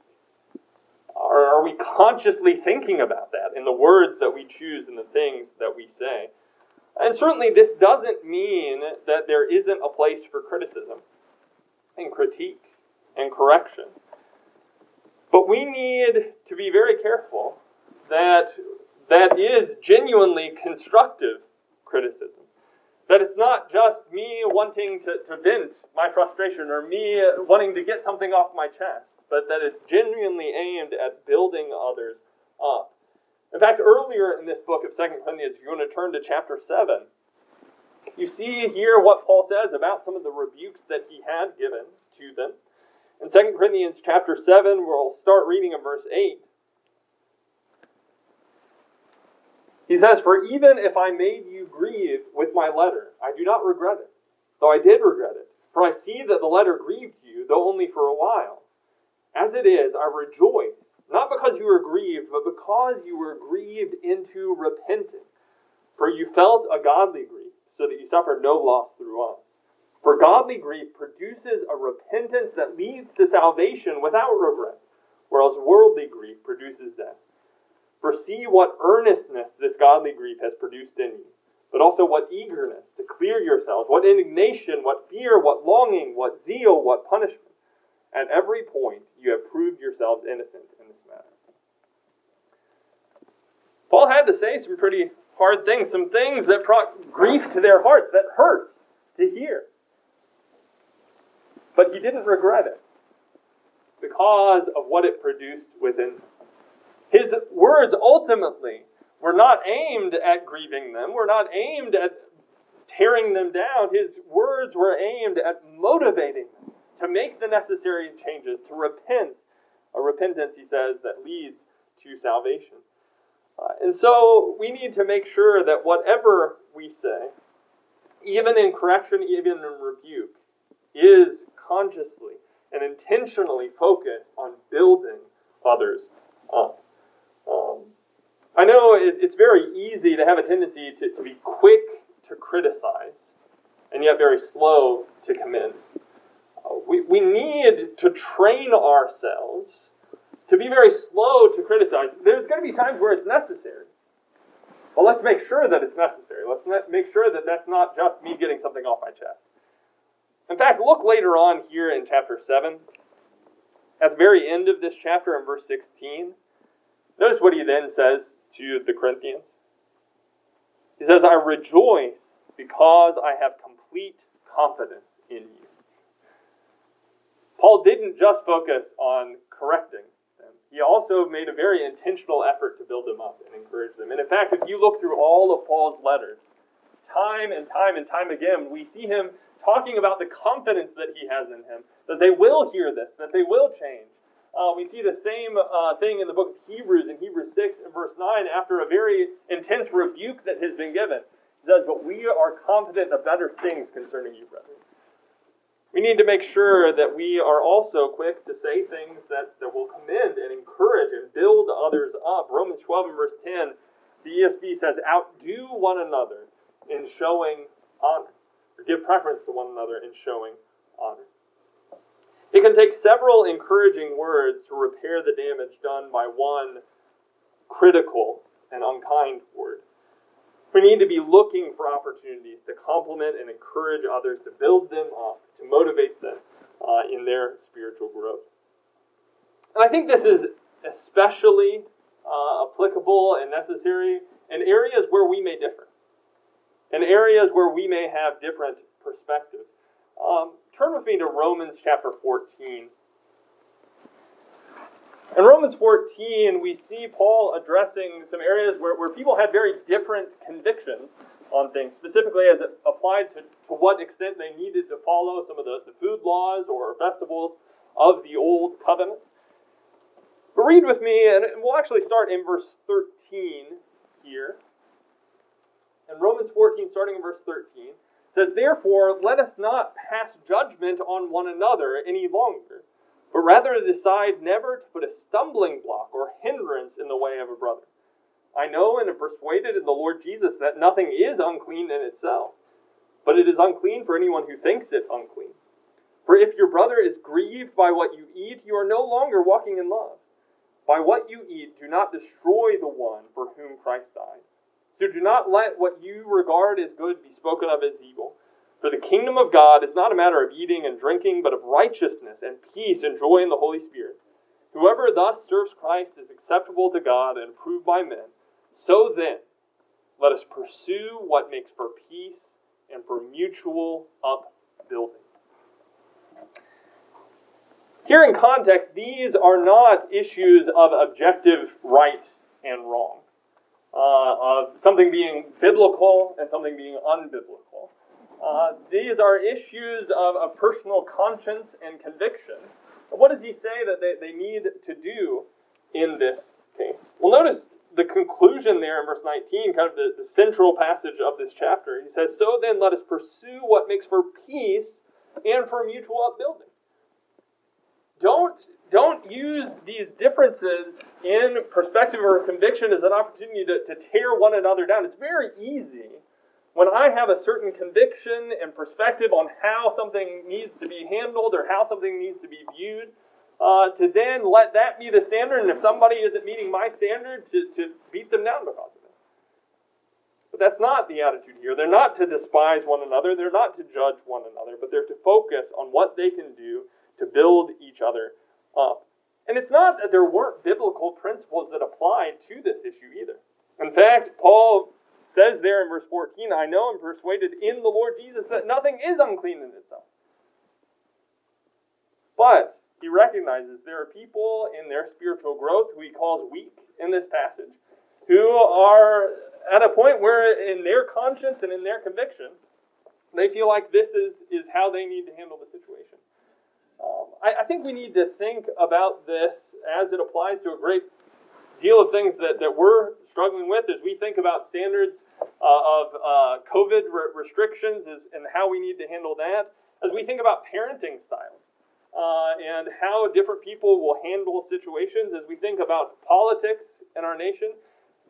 Are, 1.15 1.59
are 1.59 1.63
we 1.63 1.75
consciously 1.75 2.57
thinking 2.57 3.01
about 3.01 3.31
that 3.33 3.57
in 3.57 3.65
the 3.65 3.73
words 3.73 4.19
that 4.19 4.31
we 4.31 4.45
choose 4.45 4.89
and 4.89 4.99
the 4.99 5.07
things 5.13 5.51
that 5.59 5.73
we 5.77 5.87
say? 5.87 6.31
And 7.01 7.15
certainly, 7.15 7.51
this 7.51 7.75
doesn't 7.75 8.25
mean 8.25 8.81
that 9.07 9.27
there 9.27 9.49
isn't 9.53 9.81
a 9.85 9.89
place 9.89 10.25
for 10.25 10.41
criticism 10.41 10.99
and 11.99 12.11
critique 12.11 12.63
and 13.17 13.33
correction. 13.33 13.87
But 15.35 15.49
we 15.49 15.65
need 15.65 16.33
to 16.47 16.55
be 16.55 16.71
very 16.71 16.95
careful 16.95 17.57
that 18.09 18.51
that 19.11 19.37
is 19.37 19.77
genuinely 19.83 20.53
constructive 20.63 21.39
criticism. 21.85 22.47
That 23.09 23.21
it's 23.21 23.37
not 23.37 23.69
just 23.69 24.05
me 24.13 24.45
wanting 24.47 25.01
to, 25.01 25.17
to 25.27 25.43
vent 25.43 25.83
my 25.97 26.07
frustration 26.15 26.71
or 26.71 26.87
me 26.87 27.21
wanting 27.49 27.75
to 27.75 27.83
get 27.83 28.01
something 28.01 28.31
off 28.31 28.53
my 28.55 28.69
chest, 28.69 29.23
but 29.29 29.49
that 29.49 29.59
it's 29.61 29.83
genuinely 29.83 30.53
aimed 30.55 30.93
at 30.95 31.27
building 31.27 31.73
others 31.77 32.19
up. 32.65 32.93
In 33.53 33.59
fact, 33.59 33.81
earlier 33.81 34.39
in 34.39 34.47
this 34.47 34.61
book 34.65 34.83
of 34.87 34.95
Second 34.95 35.25
Corinthians, 35.25 35.57
if 35.57 35.63
you 35.63 35.69
want 35.69 35.91
to 35.91 35.93
turn 35.93 36.13
to 36.13 36.21
chapter 36.25 36.61
7, 36.65 37.07
you 38.17 38.29
see 38.29 38.69
here 38.69 39.01
what 39.01 39.27
Paul 39.27 39.45
says 39.49 39.75
about 39.75 40.05
some 40.05 40.15
of 40.15 40.23
the 40.23 40.31
rebukes 40.31 40.83
that 40.89 41.07
he 41.09 41.23
had 41.27 41.59
given 41.59 41.87
to 42.19 42.33
them. 42.37 42.53
In 43.25 43.31
2 43.31 43.57
Corinthians 43.57 44.03
chapter 44.05 44.37
7, 44.37 44.87
we'll 44.87 45.15
start 45.15 45.47
reading 45.47 45.73
in 45.73 45.83
verse 45.83 46.07
8. 46.13 46.41
He 49.89 49.97
says, 49.97 50.21
For 50.21 50.45
even 50.45 50.77
if 50.77 50.95
I 50.95 51.11
made 51.11 51.45
you 51.51 51.67
grieve 51.71 52.21
with 52.35 52.51
my 52.53 52.69
letter, 52.69 53.13
I 53.23 53.33
do 53.35 53.43
not 53.43 53.65
regret 53.65 53.97
it, 54.01 54.11
though 54.61 54.71
I 54.71 54.77
did 54.77 55.01
regret 55.03 55.37
it. 55.37 55.49
For 55.73 55.83
I 55.83 55.91
see 55.91 56.23
that 56.29 56.41
the 56.41 56.47
letter 56.47 56.79
grieved 56.79 57.17
you, 57.25 57.47
though 57.49 57.67
only 57.67 57.87
for 57.87 58.09
a 58.09 58.15
while. 58.15 58.61
As 59.35 59.55
it 59.55 59.67
is, 59.67 59.95
I 59.95 60.05
rejoice, 60.15 60.85
not 61.11 61.31
because 61.31 61.57
you 61.57 61.65
were 61.65 61.81
grieved, 61.83 62.27
but 62.31 62.45
because 62.45 63.07
you 63.07 63.19
were 63.19 63.39
grieved 63.39 63.95
into 64.03 64.55
repenting. 64.55 65.25
For 65.97 66.11
you 66.11 66.27
felt 66.27 66.67
a 66.71 66.83
godly 66.83 67.25
grief, 67.25 67.55
so 67.79 67.87
that 67.87 67.99
you 67.99 68.07
suffered 68.07 68.43
no 68.43 68.57
loss 68.57 68.91
through 68.99 69.25
us. 69.25 69.44
For 70.05 70.19
godly 70.19 70.59
grief 70.59 70.93
produces 70.93 71.63
a 71.63 71.75
repentance 71.75 72.53
that 72.53 72.77
leads 72.77 73.15
to 73.15 73.27
salvation 73.27 74.03
without 74.03 74.35
regret, 74.35 74.79
whereas 75.31 75.57
worldly 75.57 76.07
grief 76.07 76.37
produces 76.45 76.93
death. 76.93 77.17
For 78.03 78.13
see 78.13 78.45
what 78.45 78.77
earnestness 78.85 79.55
this 79.59 79.77
godly 79.77 80.13
grief 80.13 80.37
has 80.43 80.53
produced 80.61 80.99
in 80.99 81.13
you, 81.13 81.25
but 81.73 81.81
also 81.81 82.05
what 82.05 82.31
eagerness 82.31 82.85
to 82.99 83.03
clear 83.03 83.41
yourselves, 83.41 83.87
what 83.89 84.05
indignation, 84.05 84.81
what 84.83 85.09
fear, 85.09 85.41
what 85.41 85.65
longing, 85.65 86.13
what 86.15 86.39
zeal, 86.39 86.85
what 86.85 87.09
punishment. 87.09 87.41
At 88.15 88.29
every 88.31 88.63
point, 88.63 89.03
you 89.19 89.31
have 89.31 89.51
proved 89.51 89.81
yourselves 89.81 90.27
innocent 90.31 90.65
in 90.79 90.87
this 90.87 91.01
matter. 91.09 91.25
Paul 93.89 94.09
had 94.09 94.27
to 94.27 94.35
say 94.35 94.59
some 94.59 94.77
pretty 94.77 95.13
hard 95.39 95.65
things, 95.65 95.89
some 95.89 96.11
things 96.11 96.45
that 96.45 96.67
brought 96.67 97.11
grief 97.11 97.51
to 97.55 97.61
their 97.63 97.83
hearts, 97.83 98.11
that 98.13 98.25
hurt 98.37 98.75
to 99.17 99.31
hear. 99.31 99.65
But 101.77 101.93
he 101.93 102.01
didn't 102.01 102.27
regret 102.27 102.67
it 102.67 102.81
because 104.01 104.69
of 104.77 104.85
what 104.87 105.05
it 105.05 105.23
produced 105.23 105.67
within 105.81 106.15
them. 106.15 106.23
His 107.11 107.35
words 107.53 107.95
ultimately 107.95 108.83
were 109.21 109.33
not 109.33 109.67
aimed 109.67 110.15
at 110.15 110.45
grieving 110.45 110.93
them, 110.93 111.15
were 111.15 111.27
not 111.27 111.47
aimed 111.55 111.95
at 111.95 112.13
tearing 112.87 113.33
them 113.33 113.53
down. 113.53 113.89
His 113.93 114.19
words 114.29 114.77
were 114.77 114.99
aimed 114.99 115.39
at 115.39 115.63
motivating 115.79 116.47
them 116.61 116.73
to 117.01 117.09
make 117.09 117.41
the 117.41 117.49
necessary 117.49 118.11
changes, 118.25 118.61
to 118.69 118.75
repent. 118.75 119.37
A 119.97 120.01
repentance, 120.01 120.55
he 120.57 120.65
says, 120.65 120.97
that 121.03 121.25
leads 121.25 121.63
to 122.03 122.17
salvation. 122.17 122.79
Uh, 123.59 123.69
and 123.83 123.95
so 123.95 124.57
we 124.59 124.73
need 124.73 124.93
to 124.95 125.05
make 125.05 125.27
sure 125.27 125.65
that 125.65 125.85
whatever 125.85 126.57
we 126.75 126.89
say, 126.89 127.29
even 128.25 128.59
in 128.59 128.73
correction, 128.73 129.23
even 129.23 129.59
in 129.59 129.81
rebuke, 129.81 130.35
is 130.95 131.45
consciously 131.67 132.35
and 132.73 132.83
intentionally 132.83 133.69
focused 133.79 134.31
on 134.37 134.55
building 134.71 135.19
others 135.65 136.11
up. 136.55 136.83
Um, 137.51 137.85
I 138.57 138.65
know 138.65 138.95
it, 138.95 139.17
it's 139.21 139.37
very 139.37 139.73
easy 139.77 140.17
to 140.17 140.25
have 140.25 140.39
a 140.39 140.43
tendency 140.43 140.93
to, 140.99 141.11
to 141.15 141.23
be 141.23 141.37
quick 141.43 141.83
to 142.29 142.35
criticize 142.35 143.31
and 143.93 144.03
yet 144.03 144.19
very 144.19 144.39
slow 144.39 145.05
to 145.23 145.35
commend. 145.35 145.75
Uh, 146.59 146.75
we, 146.89 147.03
we 147.03 147.21
need 147.21 147.97
to 147.97 148.11
train 148.11 148.73
ourselves 148.73 149.93
to 150.49 150.57
be 150.57 150.69
very 150.69 150.91
slow 150.91 151.49
to 151.49 151.63
criticize. 151.63 152.17
There's 152.23 152.47
going 152.47 152.61
to 152.61 152.67
be 152.67 152.77
times 152.77 153.01
where 153.01 153.13
it's 153.13 153.27
necessary. 153.27 153.87
Well, 154.97 155.07
let's 155.07 155.23
make 155.23 155.41
sure 155.41 155.69
that 155.69 155.83
it's 155.83 155.97
necessary. 155.97 156.43
Let's 156.49 156.65
make 156.91 157.13
sure 157.13 157.33
that 157.33 157.43
that's 157.47 157.67
not 157.67 157.97
just 157.97 158.23
me 158.23 158.37
getting 158.39 158.59
something 158.59 158.85
off 158.85 158.99
my 159.03 159.11
chest. 159.11 159.44
In 160.51 160.59
fact, 160.59 160.81
look 160.81 161.03
later 161.05 161.31
on 161.31 161.63
here 161.71 161.91
in 161.91 162.05
chapter 162.07 162.39
7. 162.41 162.77
At 164.03 164.11
the 164.11 164.17
very 164.17 164.51
end 164.51 164.69
of 164.69 164.81
this 164.81 164.95
chapter, 165.01 165.39
in 165.39 165.47
verse 165.47 165.67
16, 165.67 166.33
notice 167.19 167.41
what 167.41 167.55
he 167.55 167.63
then 167.63 167.89
says 167.89 168.35
to 168.57 168.81
the 168.87 168.93
Corinthians. 168.93 169.45
He 170.99 171.05
says, 171.05 171.25
I 171.25 171.35
rejoice 171.35 172.37
because 172.57 173.15
I 173.23 173.35
have 173.41 173.53
complete 173.63 174.21
confidence 174.55 175.07
in 175.31 175.39
you. 175.39 175.67
Paul 177.59 177.83
didn't 177.83 178.19
just 178.19 178.45
focus 178.45 178.95
on 178.99 179.37
correcting 179.51 180.05
them, 180.39 180.53
he 180.71 180.81
also 180.81 181.27
made 181.27 181.49
a 181.49 181.53
very 181.53 181.85
intentional 181.85 182.45
effort 182.45 182.79
to 182.79 182.85
build 182.85 183.07
them 183.07 183.21
up 183.21 183.41
and 183.47 183.55
encourage 183.61 183.97
them. 183.97 184.11
And 184.11 184.21
in 184.21 184.27
fact, 184.27 184.53
if 184.53 184.69
you 184.69 184.81
look 184.81 185.01
through 185.01 185.17
all 185.19 185.55
of 185.55 185.67
Paul's 185.67 185.99
letters, 186.05 186.39
time 187.13 187.53
and 187.53 187.67
time 187.67 187.97
and 187.97 188.07
time 188.07 188.31
again, 188.31 188.71
we 188.71 188.85
see 188.85 189.07
him 189.07 189.31
talking 189.65 189.99
about 189.99 190.19
the 190.19 190.27
confidence 190.27 190.93
that 190.93 191.15
he 191.15 191.27
has 191.29 191.49
in 191.49 191.65
him, 191.65 191.83
that 192.07 192.21
they 192.21 192.31
will 192.31 192.71
hear 192.71 192.95
this, 192.95 193.15
that 193.19 193.33
they 193.33 193.43
will 193.43 193.71
change. 193.71 194.09
Uh, 194.55 194.73
we 194.77 194.87
see 194.87 195.03
the 195.03 195.13
same 195.13 195.57
uh, 195.59 195.97
thing 195.97 196.21
in 196.21 196.29
the 196.29 196.35
book 196.35 196.55
of 196.55 196.75
Hebrews, 196.75 197.09
in 197.09 197.19
Hebrews 197.19 197.55
6 197.55 197.79
and 197.85 197.93
verse 197.93 198.13
9, 198.19 198.47
after 198.47 198.81
a 198.81 198.87
very 198.87 199.29
intense 199.51 199.89
rebuke 199.93 200.45
that 200.45 200.63
has 200.63 200.77
been 200.77 200.93
given. 200.93 201.21
Says, 201.67 201.83
But 201.87 202.05
we 202.05 202.27
are 202.27 202.61
confident 202.67 203.13
of 203.13 203.25
better 203.25 203.53
things 203.63 203.91
concerning 203.91 204.35
you, 204.35 204.45
brethren. 204.47 204.77
We 205.93 206.01
need 206.01 206.19
to 206.19 206.25
make 206.25 206.43
sure 206.43 206.93
that 206.93 207.15
we 207.17 207.41
are 207.41 207.63
also 207.63 208.09
quick 208.09 208.45
to 208.47 208.55
say 208.55 208.83
things 208.83 209.23
that, 209.31 209.55
that 209.61 209.75
will 209.75 209.87
commend 209.87 210.39
and 210.39 210.53
encourage 210.53 211.13
and 211.15 211.33
build 211.33 211.71
others 211.71 212.13
up. 212.27 212.49
Romans 212.51 212.81
12 212.81 213.07
and 213.07 213.17
verse 213.17 213.35
10, 213.45 213.75
the 214.25 214.31
ESV 214.31 214.77
says, 214.77 214.97
Outdo 215.09 215.69
one 215.71 216.01
another 216.05 216.47
in 216.91 217.07
showing 217.07 217.67
honor 218.03 218.27
or 218.79 218.85
give 218.85 219.05
preference 219.05 219.41
to 219.47 219.53
one 219.53 219.73
another 219.73 220.01
in 220.03 220.13
showing 220.15 220.53
honor. 220.99 221.27
It 222.53 222.63
can 222.63 222.77
take 222.77 222.93
several 222.93 223.45
encouraging 223.45 224.17
words 224.17 224.59
to 224.69 224.75
repair 224.77 225.23
the 225.23 225.35
damage 225.37 225.81
done 225.83 226.11
by 226.13 226.27
one 226.27 226.83
critical 227.69 228.43
and 228.71 228.83
unkind 228.85 229.41
word. 229.57 229.81
We 230.73 230.81
need 230.81 230.99
to 230.99 231.07
be 231.07 231.21
looking 231.21 231.73
for 231.77 231.93
opportunities 231.93 232.61
to 232.67 232.73
compliment 232.75 233.37
and 233.41 233.49
encourage 233.49 234.03
others, 234.11 234.41
to 234.45 234.51
build 234.59 234.91
them 234.91 235.07
up, 235.17 235.41
to 235.59 235.69
motivate 235.69 236.21
them 236.21 236.39
uh, 236.81 237.03
in 237.13 237.25
their 237.25 237.55
spiritual 237.59 238.11
growth. 238.13 238.41
And 239.75 239.85
I 239.85 239.89
think 239.89 240.09
this 240.09 240.25
is 240.25 240.47
especially 240.87 241.83
uh, 242.27 242.67
applicable 242.67 243.39
and 243.41 243.51
necessary 243.51 244.21
in 244.51 244.63
areas 244.63 245.07
where 245.11 245.29
we 245.29 245.41
may 245.41 245.59
differ 245.59 245.84
in 246.95 247.03
areas 247.03 247.51
where 247.53 247.69
we 247.69 247.89
may 247.89 248.09
have 248.09 248.41
different 248.41 248.79
perspectives. 249.03 249.67
Um, 250.23 250.53
turn 250.77 250.95
with 250.95 251.05
me 251.05 251.19
to 251.19 251.27
Romans 251.27 251.79
chapter 251.83 252.13
14. 252.23 252.89
In 255.37 255.45
Romans 255.45 255.75
14, 255.75 256.61
we 256.63 256.75
see 256.75 257.09
Paul 257.13 257.59
addressing 257.61 258.23
some 258.31 258.41
areas 258.41 258.77
where, 258.79 258.97
where 258.97 259.11
people 259.11 259.37
had 259.37 259.51
very 259.51 259.75
different 259.89 260.29
convictions 260.47 261.11
on 261.51 261.73
things, 261.73 261.95
specifically 261.95 262.45
as 262.53 262.61
it 262.61 262.79
applied 262.87 263.35
to, 263.35 263.41
to 263.43 263.75
what 263.75 264.01
extent 264.01 264.37
they 264.39 264.57
needed 264.57 264.89
to 264.89 264.99
follow 265.05 265.45
some 265.47 265.59
of 265.59 265.65
the, 265.65 265.79
the 265.87 265.93
food 266.01 266.21
laws 266.25 266.67
or 266.69 266.95
festivals 266.99 267.57
of 267.99 268.23
the 268.23 268.37
Old 268.37 268.75
Covenant. 268.85 269.19
But 270.55 270.63
read 270.63 270.85
with 270.85 271.01
me, 271.03 271.29
and 271.29 271.45
we'll 271.57 271.77
actually 271.77 272.03
start 272.03 272.31
in 272.31 272.45
verse 272.47 272.77
13 272.87 273.65
here 274.23 274.57
in 276.11 276.21
Romans 276.21 276.51
14, 276.51 276.89
starting 276.89 277.17
in 277.17 277.23
verse 277.23 277.43
13, 277.45 277.93
says, 278.31 278.53
Therefore, 278.55 279.21
let 279.23 279.39
us 279.39 279.57
not 279.59 279.95
pass 279.95 280.39
judgment 280.47 281.01
on 281.01 281.31
one 281.31 281.49
another 281.49 282.03
any 282.07 282.29
longer, 282.29 282.83
but 283.33 283.41
rather 283.41 283.81
decide 283.81 284.43
never 284.43 284.77
to 284.77 284.87
put 284.93 285.05
a 285.05 285.11
stumbling 285.11 285.81
block 285.85 286.11
or 286.13 286.33
hindrance 286.43 286.99
in 286.99 287.09
the 287.09 287.17
way 287.17 287.39
of 287.39 287.49
a 287.49 287.57
brother. 287.59 287.87
I 288.57 288.67
know 288.67 288.99
and 288.99 289.09
am 289.09 289.19
persuaded 289.19 289.77
in 289.77 289.85
the 289.85 289.91
Lord 289.91 290.23
Jesus 290.23 290.59
that 290.59 290.79
nothing 290.79 291.11
is 291.13 291.39
unclean 291.41 291.91
in 291.91 292.03
itself, 292.03 292.53
but 293.25 293.39
it 293.39 293.49
is 293.49 293.59
unclean 293.59 294.05
for 294.05 294.17
anyone 294.17 294.45
who 294.49 294.57
thinks 294.57 294.93
it 294.93 295.07
unclean. 295.11 295.55
For 296.25 296.37
if 296.37 296.55
your 296.57 296.71
brother 296.71 296.97
is 296.99 297.19
grieved 297.23 297.75
by 297.77 297.91
what 297.91 298.17
you 298.17 298.27
eat, 298.35 298.65
you 298.65 298.75
are 298.77 298.87
no 298.87 299.05
longer 299.05 299.43
walking 299.43 299.79
in 299.79 299.91
love. 299.91 300.19
By 300.87 301.01
what 301.01 301.29
you 301.29 301.43
eat, 301.49 301.79
do 301.81 301.89
not 301.89 302.13
destroy 302.13 302.77
the 302.81 302.89
one 302.89 303.25
for 303.35 303.49
whom 303.57 303.79
Christ 303.83 304.15
died. 304.15 304.41
So 304.95 305.09
do 305.09 305.21
not 305.21 305.51
let 305.51 305.79
what 305.79 305.99
you 306.01 306.25
regard 306.27 306.79
as 306.79 306.93
good 306.93 307.23
be 307.23 307.33
spoken 307.33 307.69
of 307.69 307.83
as 307.83 308.01
evil. 308.01 308.35
For 308.81 308.91
the 308.91 308.97
kingdom 308.97 309.37
of 309.37 309.53
God 309.53 309.83
is 309.83 309.95
not 309.95 310.13
a 310.13 310.15
matter 310.15 310.45
of 310.45 310.53
eating 310.53 310.87
and 310.87 311.01
drinking, 311.01 311.43
but 311.43 311.53
of 311.53 311.65
righteousness 311.65 312.43
and 312.43 312.57
peace 312.73 313.03
and 313.03 313.19
joy 313.19 313.39
in 313.43 313.49
the 313.49 313.57
Holy 313.57 313.81
Spirit. 313.81 314.17
Whoever 314.73 315.09
thus 315.13 315.45
serves 315.45 315.75
Christ 315.75 316.19
is 316.19 316.31
acceptable 316.31 316.91
to 316.93 317.01
God 317.01 317.37
and 317.37 317.51
approved 317.51 317.85
by 317.85 318.03
men. 318.03 318.27
So 318.73 319.13
then, 319.17 319.39
let 320.21 320.33
us 320.33 320.45
pursue 320.45 321.19
what 321.27 321.51
makes 321.51 321.73
for 321.73 321.89
peace 322.09 322.59
and 322.93 323.05
for 323.05 323.21
mutual 323.21 324.07
upbuilding. 324.23 325.21
Here 328.05 328.23
in 328.23 328.35
context, 328.35 328.95
these 328.95 329.35
are 329.35 329.65
not 329.65 330.13
issues 330.13 330.69
of 330.69 330.93
objective 330.93 331.71
right 331.83 332.29
and 332.63 332.85
wrong 332.85 333.24
uh, 333.95 334.37
of 334.41 334.81
something 334.81 335.11
being 335.11 335.45
biblical 335.61 336.35
and 336.39 336.49
something 336.49 336.77
being 336.77 336.99
unbiblical. 337.07 337.91
Uh, 338.45 338.73
these 338.91 339.19
are 339.19 339.39
issues 339.39 340.11
of, 340.11 340.37
of 340.37 340.57
personal 340.57 341.03
conscience 341.03 341.77
and 341.85 342.03
conviction. 342.03 342.57
What 343.11 343.31
does 343.31 343.41
he 343.41 343.53
say 343.53 343.85
that 343.87 344.01
they, 344.01 344.15
they 344.21 344.33
need 344.33 344.65
to 344.85 344.95
do 344.95 345.45
in 345.95 346.19
this 346.19 346.55
case? 346.77 347.13
Well, 347.21 347.41
notice 347.41 347.69
the 347.97 348.05
conclusion 348.05 348.81
there 348.81 349.01
in 349.01 349.07
verse 349.07 349.21
19, 349.25 349.75
kind 349.75 349.89
of 349.89 349.97
the, 349.97 350.15
the 350.19 350.25
central 350.25 350.77
passage 350.77 351.21
of 351.25 351.39
this 351.39 351.55
chapter. 351.55 352.01
He 352.03 352.11
says, 352.11 352.37
So 352.37 352.59
then 352.61 352.81
let 352.81 352.93
us 352.93 353.03
pursue 353.09 353.61
what 353.63 353.87
makes 353.89 354.07
for 354.07 354.25
peace 354.47 355.03
and 355.45 355.69
for 355.69 355.85
mutual 355.85 356.29
upbuilding. 356.33 356.69
Don't 358.25 358.57
don't 358.91 359.31
use 359.31 359.81
these 359.85 360.11
differences 360.11 361.09
in 361.23 361.59
perspective 361.71 362.21
or 362.21 362.47
conviction 362.47 362.93
as 362.93 363.03
an 363.03 363.13
opportunity 363.13 363.67
to, 363.67 363.85
to 363.87 363.95
tear 364.01 364.39
one 364.39 364.57
another 364.57 364.87
down. 364.87 365.05
It's 365.05 365.15
very 365.17 365.49
easy 365.61 366.09
when 366.73 366.89
I 366.89 367.11
have 367.11 367.29
a 367.29 367.37
certain 367.37 367.73
conviction 367.73 368.53
and 368.63 368.75
perspective 368.75 369.33
on 369.33 369.49
how 369.61 369.91
something 369.91 370.45
needs 370.47 370.75
to 370.77 370.89
be 370.89 371.07
handled 371.11 371.55
or 371.55 371.67
how 371.69 371.85
something 371.85 372.19
needs 372.19 372.41
to 372.41 372.49
be 372.49 372.59
viewed, 372.77 373.09
uh, 373.61 373.91
to 373.99 374.11
then 374.13 374.51
let 374.51 374.73
that 374.73 374.99
be 374.99 375.11
the 375.11 375.21
standard, 375.21 375.61
and 375.61 375.71
if 375.71 375.79
somebody 375.79 376.17
isn't 376.17 376.45
meeting 376.45 376.71
my 376.71 376.89
standard, 376.89 377.45
to, 377.51 377.71
to 377.77 377.91
beat 378.11 378.31
them 378.31 378.45
down 378.45 378.65
because 378.65 378.91
of 378.97 379.03
it. 379.05 379.15
But 380.51 380.61
that's 380.61 380.81
not 380.81 381.09
the 381.09 381.21
attitude 381.21 381.57
here. 381.61 381.77
They're 381.77 381.91
not 381.91 382.17
to 382.17 382.27
despise 382.27 382.83
one 382.85 383.07
another, 383.07 383.37
they're 383.37 383.53
not 383.53 383.77
to 383.77 383.85
judge 383.85 384.17
one 384.25 384.43
another, 384.51 384.77
but 384.81 384.91
they're 384.91 385.07
to 385.07 385.17
focus 385.25 385.73
on 385.77 385.89
what 385.89 386.17
they 386.17 386.31
can 386.31 386.55
do 386.57 386.83
to 387.19 387.27
build 387.27 387.71
each 387.81 388.01
other 388.01 388.33
up. 388.77 389.07
And 389.47 389.59
it's 389.59 389.71
not 389.71 389.99
that 390.01 390.11
there 390.11 390.25
weren't 390.25 390.65
biblical 390.65 391.13
principles 391.13 391.69
that 391.71 391.83
applied 391.83 392.41
to 392.49 392.63
this 392.63 392.79
issue 392.85 393.13
either. 393.21 393.37
In 393.81 393.93
fact, 393.93 394.39
Paul 394.41 394.95
says 395.35 395.61
there 395.61 395.83
in 395.83 395.89
verse 395.89 396.05
14, 396.09 396.53
I 396.53 396.67
know 396.67 396.91
and 396.91 397.01
persuaded 397.01 397.53
in 397.61 397.83
the 397.83 397.89
Lord 397.89 398.15
Jesus 398.19 398.47
that 398.49 398.67
nothing 398.67 398.99
is 399.05 399.19
unclean 399.19 399.59
in 399.59 399.71
itself. 399.77 400.05
But 402.37 402.81
he 403.01 403.09
recognizes 403.09 403.81
there 403.85 404.01
are 404.01 404.07
people 404.07 404.71
in 404.81 404.89
their 404.89 405.07
spiritual 405.07 405.57
growth 405.57 405.89
who 405.95 406.01
he 406.01 406.11
calls 406.11 406.51
weak 406.51 406.73
in 406.99 407.11
this 407.11 407.27
passage, 407.27 407.75
who 408.29 408.49
are 408.51 409.29
at 409.73 409.83
a 409.83 409.89
point 409.89 410.21
where 410.21 410.71
in 410.71 410.85
their 410.85 411.05
conscience 411.05 411.63
and 411.63 411.73
in 411.73 411.85
their 411.85 412.01
conviction, 412.01 412.51
they 413.37 413.49
feel 413.49 413.69
like 413.69 413.91
this 413.91 414.11
is, 414.11 414.43
is 414.51 414.67
how 414.73 414.91
they 414.91 415.05
need 415.05 415.27
to 415.27 415.35
handle 415.37 415.59
the 415.59 415.67
situation. 415.67 416.19
Um, 417.03 417.27
I, 417.43 417.63
I, 417.63 417.65
think 417.65 417.85
we 417.85 417.93
need 417.93 418.15
to 418.15 418.27
think 418.39 418.67
about 418.81 419.27
this 419.27 419.75
as 420.01 420.13
it 420.13 420.21
applies 420.21 420.61
to 420.61 420.71
a 420.71 420.79
great 420.79 421.03
deal 421.81 422.01
of 422.01 422.11
things 422.11 422.37
that, 422.39 422.61
that 422.61 422.75
we're 422.77 423.13
struggling 423.29 423.69
with 423.69 423.85
as 423.91 424.01
we 424.03 424.17
think 424.17 424.39
about 424.39 424.65
standards 424.65 425.25
uh, 425.41 425.47
of 425.61 426.07
uh, 426.15 426.59
COVID 426.73 427.03
re- 427.13 427.33
restrictions 427.35 428.07
is, 428.07 428.29
and 428.33 428.47
how 428.53 428.69
we 428.71 428.81
need 428.81 428.97
to 428.99 429.09
handle 429.09 429.35
that, 429.37 429.73
as 430.05 430.13
we 430.13 430.25
think 430.25 430.41
about 430.41 430.63
parenting 430.65 431.21
styles. 431.21 431.61
Uh, 432.15 432.55
and 432.63 432.87
how 433.01 433.27
different 433.33 433.61
people 433.65 434.01
will 434.01 434.21
handle 434.23 434.63
situations 434.63 435.35
as 435.35 435.43
we 435.49 435.57
think 435.57 435.81
about 435.83 436.15
politics 436.23 436.85
in 437.17 437.25
our 437.25 437.37
nation. 437.37 437.73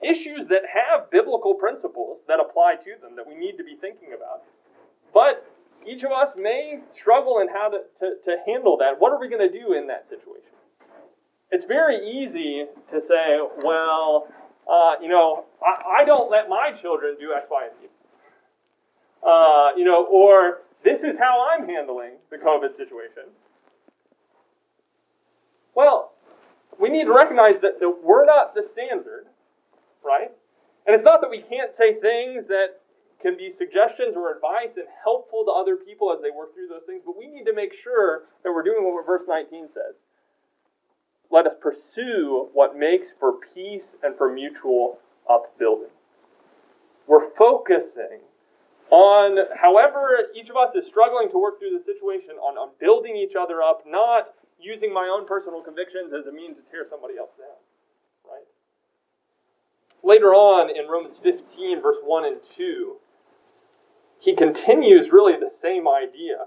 issues 0.03 0.47
that 0.49 0.63
have 0.73 1.11
biblical 1.11 1.55
principles 1.55 2.25
that 2.27 2.41
apply 2.41 2.77
to 2.77 2.97
them 3.03 3.15
that 3.15 3.27
we 3.27 3.35
need 3.35 3.57
to 3.59 3.65
be 3.65 3.77
thinking 3.77 4.15
about. 4.17 4.43
But 5.13 5.47
each 5.87 6.03
of 6.03 6.13
us 6.13 6.35
may 6.37 6.81
struggle 6.91 7.39
in 7.41 7.49
how 7.49 7.69
to, 7.71 7.79
to, 7.99 8.15
to 8.25 8.37
handle 8.47 8.77
that. 8.79 8.99
What 8.99 9.13
are 9.13 9.21
we 9.21 9.29
going 9.29 9.51
to 9.51 9.59
do 9.59 9.75
in 9.75 9.87
that 9.89 10.09
situation? 10.09 10.51
It's 11.51 11.65
very 11.65 12.05
easy 12.09 12.65
to 12.91 13.01
say, 13.01 13.39
well, 13.63 14.29
uh, 14.71 14.95
you 15.01 15.09
know, 15.09 15.45
I, 15.63 16.03
I, 16.03 16.05
don't 16.05 16.31
let 16.31 16.49
my 16.49 16.73
children 16.73 17.17
do 17.21 17.33
X, 17.33 17.47
Y, 17.51 17.65
and 17.65 17.73
Z. 17.81 17.89
Uh, 19.23 19.71
you 19.77 19.85
know, 19.85 20.07
or 20.07 20.63
this 20.83 21.03
is 21.03 21.19
how 21.19 21.49
I'm 21.53 21.67
handling 21.67 22.13
the 22.31 22.37
COVID 22.39 22.75
situation. 22.75 23.25
Well, 25.75 26.13
we 26.79 26.89
need 26.89 27.05
to 27.05 27.13
recognize 27.13 27.59
that, 27.61 27.81
that 27.81 27.99
we're 28.03 28.25
not 28.25 28.55
the 28.55 28.63
standard, 28.63 29.27
right? 30.05 30.31
And 30.87 30.95
it's 30.95 31.05
not 31.05 31.21
that 31.21 31.31
we 31.31 31.41
can't 31.41 31.73
say 31.73 31.95
things 31.95 32.47
that 32.49 32.81
can 33.25 33.39
be 33.39 33.49
suggestions 33.49 34.15
or 34.17 34.31
advice 34.31 34.77
and 34.77 34.85
helpful 35.03 35.47
to 35.47 35.51
other 35.51 35.77
people 35.77 36.13
as 36.13 36.21
they 36.21 36.31
work 36.31 36.55
through 36.55 36.69
those 36.69 36.85
things, 36.87 37.01
but 37.07 37.17
we 37.17 37.27
need 37.27 37.45
to 37.45 37.55
make 37.55 37.73
sure 37.73 38.25
that 38.43 38.53
we're 38.53 38.63
doing 38.63 38.85
what 38.85 39.07
verse 39.07 39.23
19 39.27 39.69
says. 39.73 39.97
Let 41.31 41.47
us 41.47 41.55
pursue 41.59 42.51
what 42.53 42.77
makes 42.77 43.09
for 43.19 43.37
peace 43.55 43.97
and 44.03 44.15
for 44.15 44.31
mutual 44.31 44.99
upbuilding. 45.29 45.89
We're 47.07 47.31
focusing 47.31 48.21
on, 48.91 49.39
however, 49.59 50.29
each 50.35 50.51
of 50.51 50.57
us 50.57 50.75
is 50.75 50.87
struggling 50.87 51.31
to 51.31 51.41
work 51.41 51.59
through 51.59 51.79
the 51.79 51.83
situation, 51.83 52.33
on, 52.37 52.59
on 52.59 52.73
building 52.79 53.17
each 53.17 53.37
other 53.41 53.63
up, 53.63 53.85
not 53.87 54.35
using 54.61 54.93
my 54.93 55.09
own 55.09 55.27
personal 55.27 55.63
convictions 55.63 56.13
as 56.13 56.27
a 56.27 56.33
means 56.33 56.59
to 56.59 56.63
tear 56.71 56.85
somebody 56.85 57.17
else 57.17 57.33
down. 57.39 57.57
Right? 58.31 58.45
Later 60.03 60.35
on 60.35 60.69
in 60.69 60.89
Romans 60.89 61.19
15, 61.19 61.81
verse 61.81 61.97
1 62.05 62.27
and 62.27 62.43
2, 62.43 62.97
he 64.25 64.35
continues 64.35 65.13
really 65.13 65.37
the 65.37 65.51
same 65.51 65.87
idea. 65.87 66.47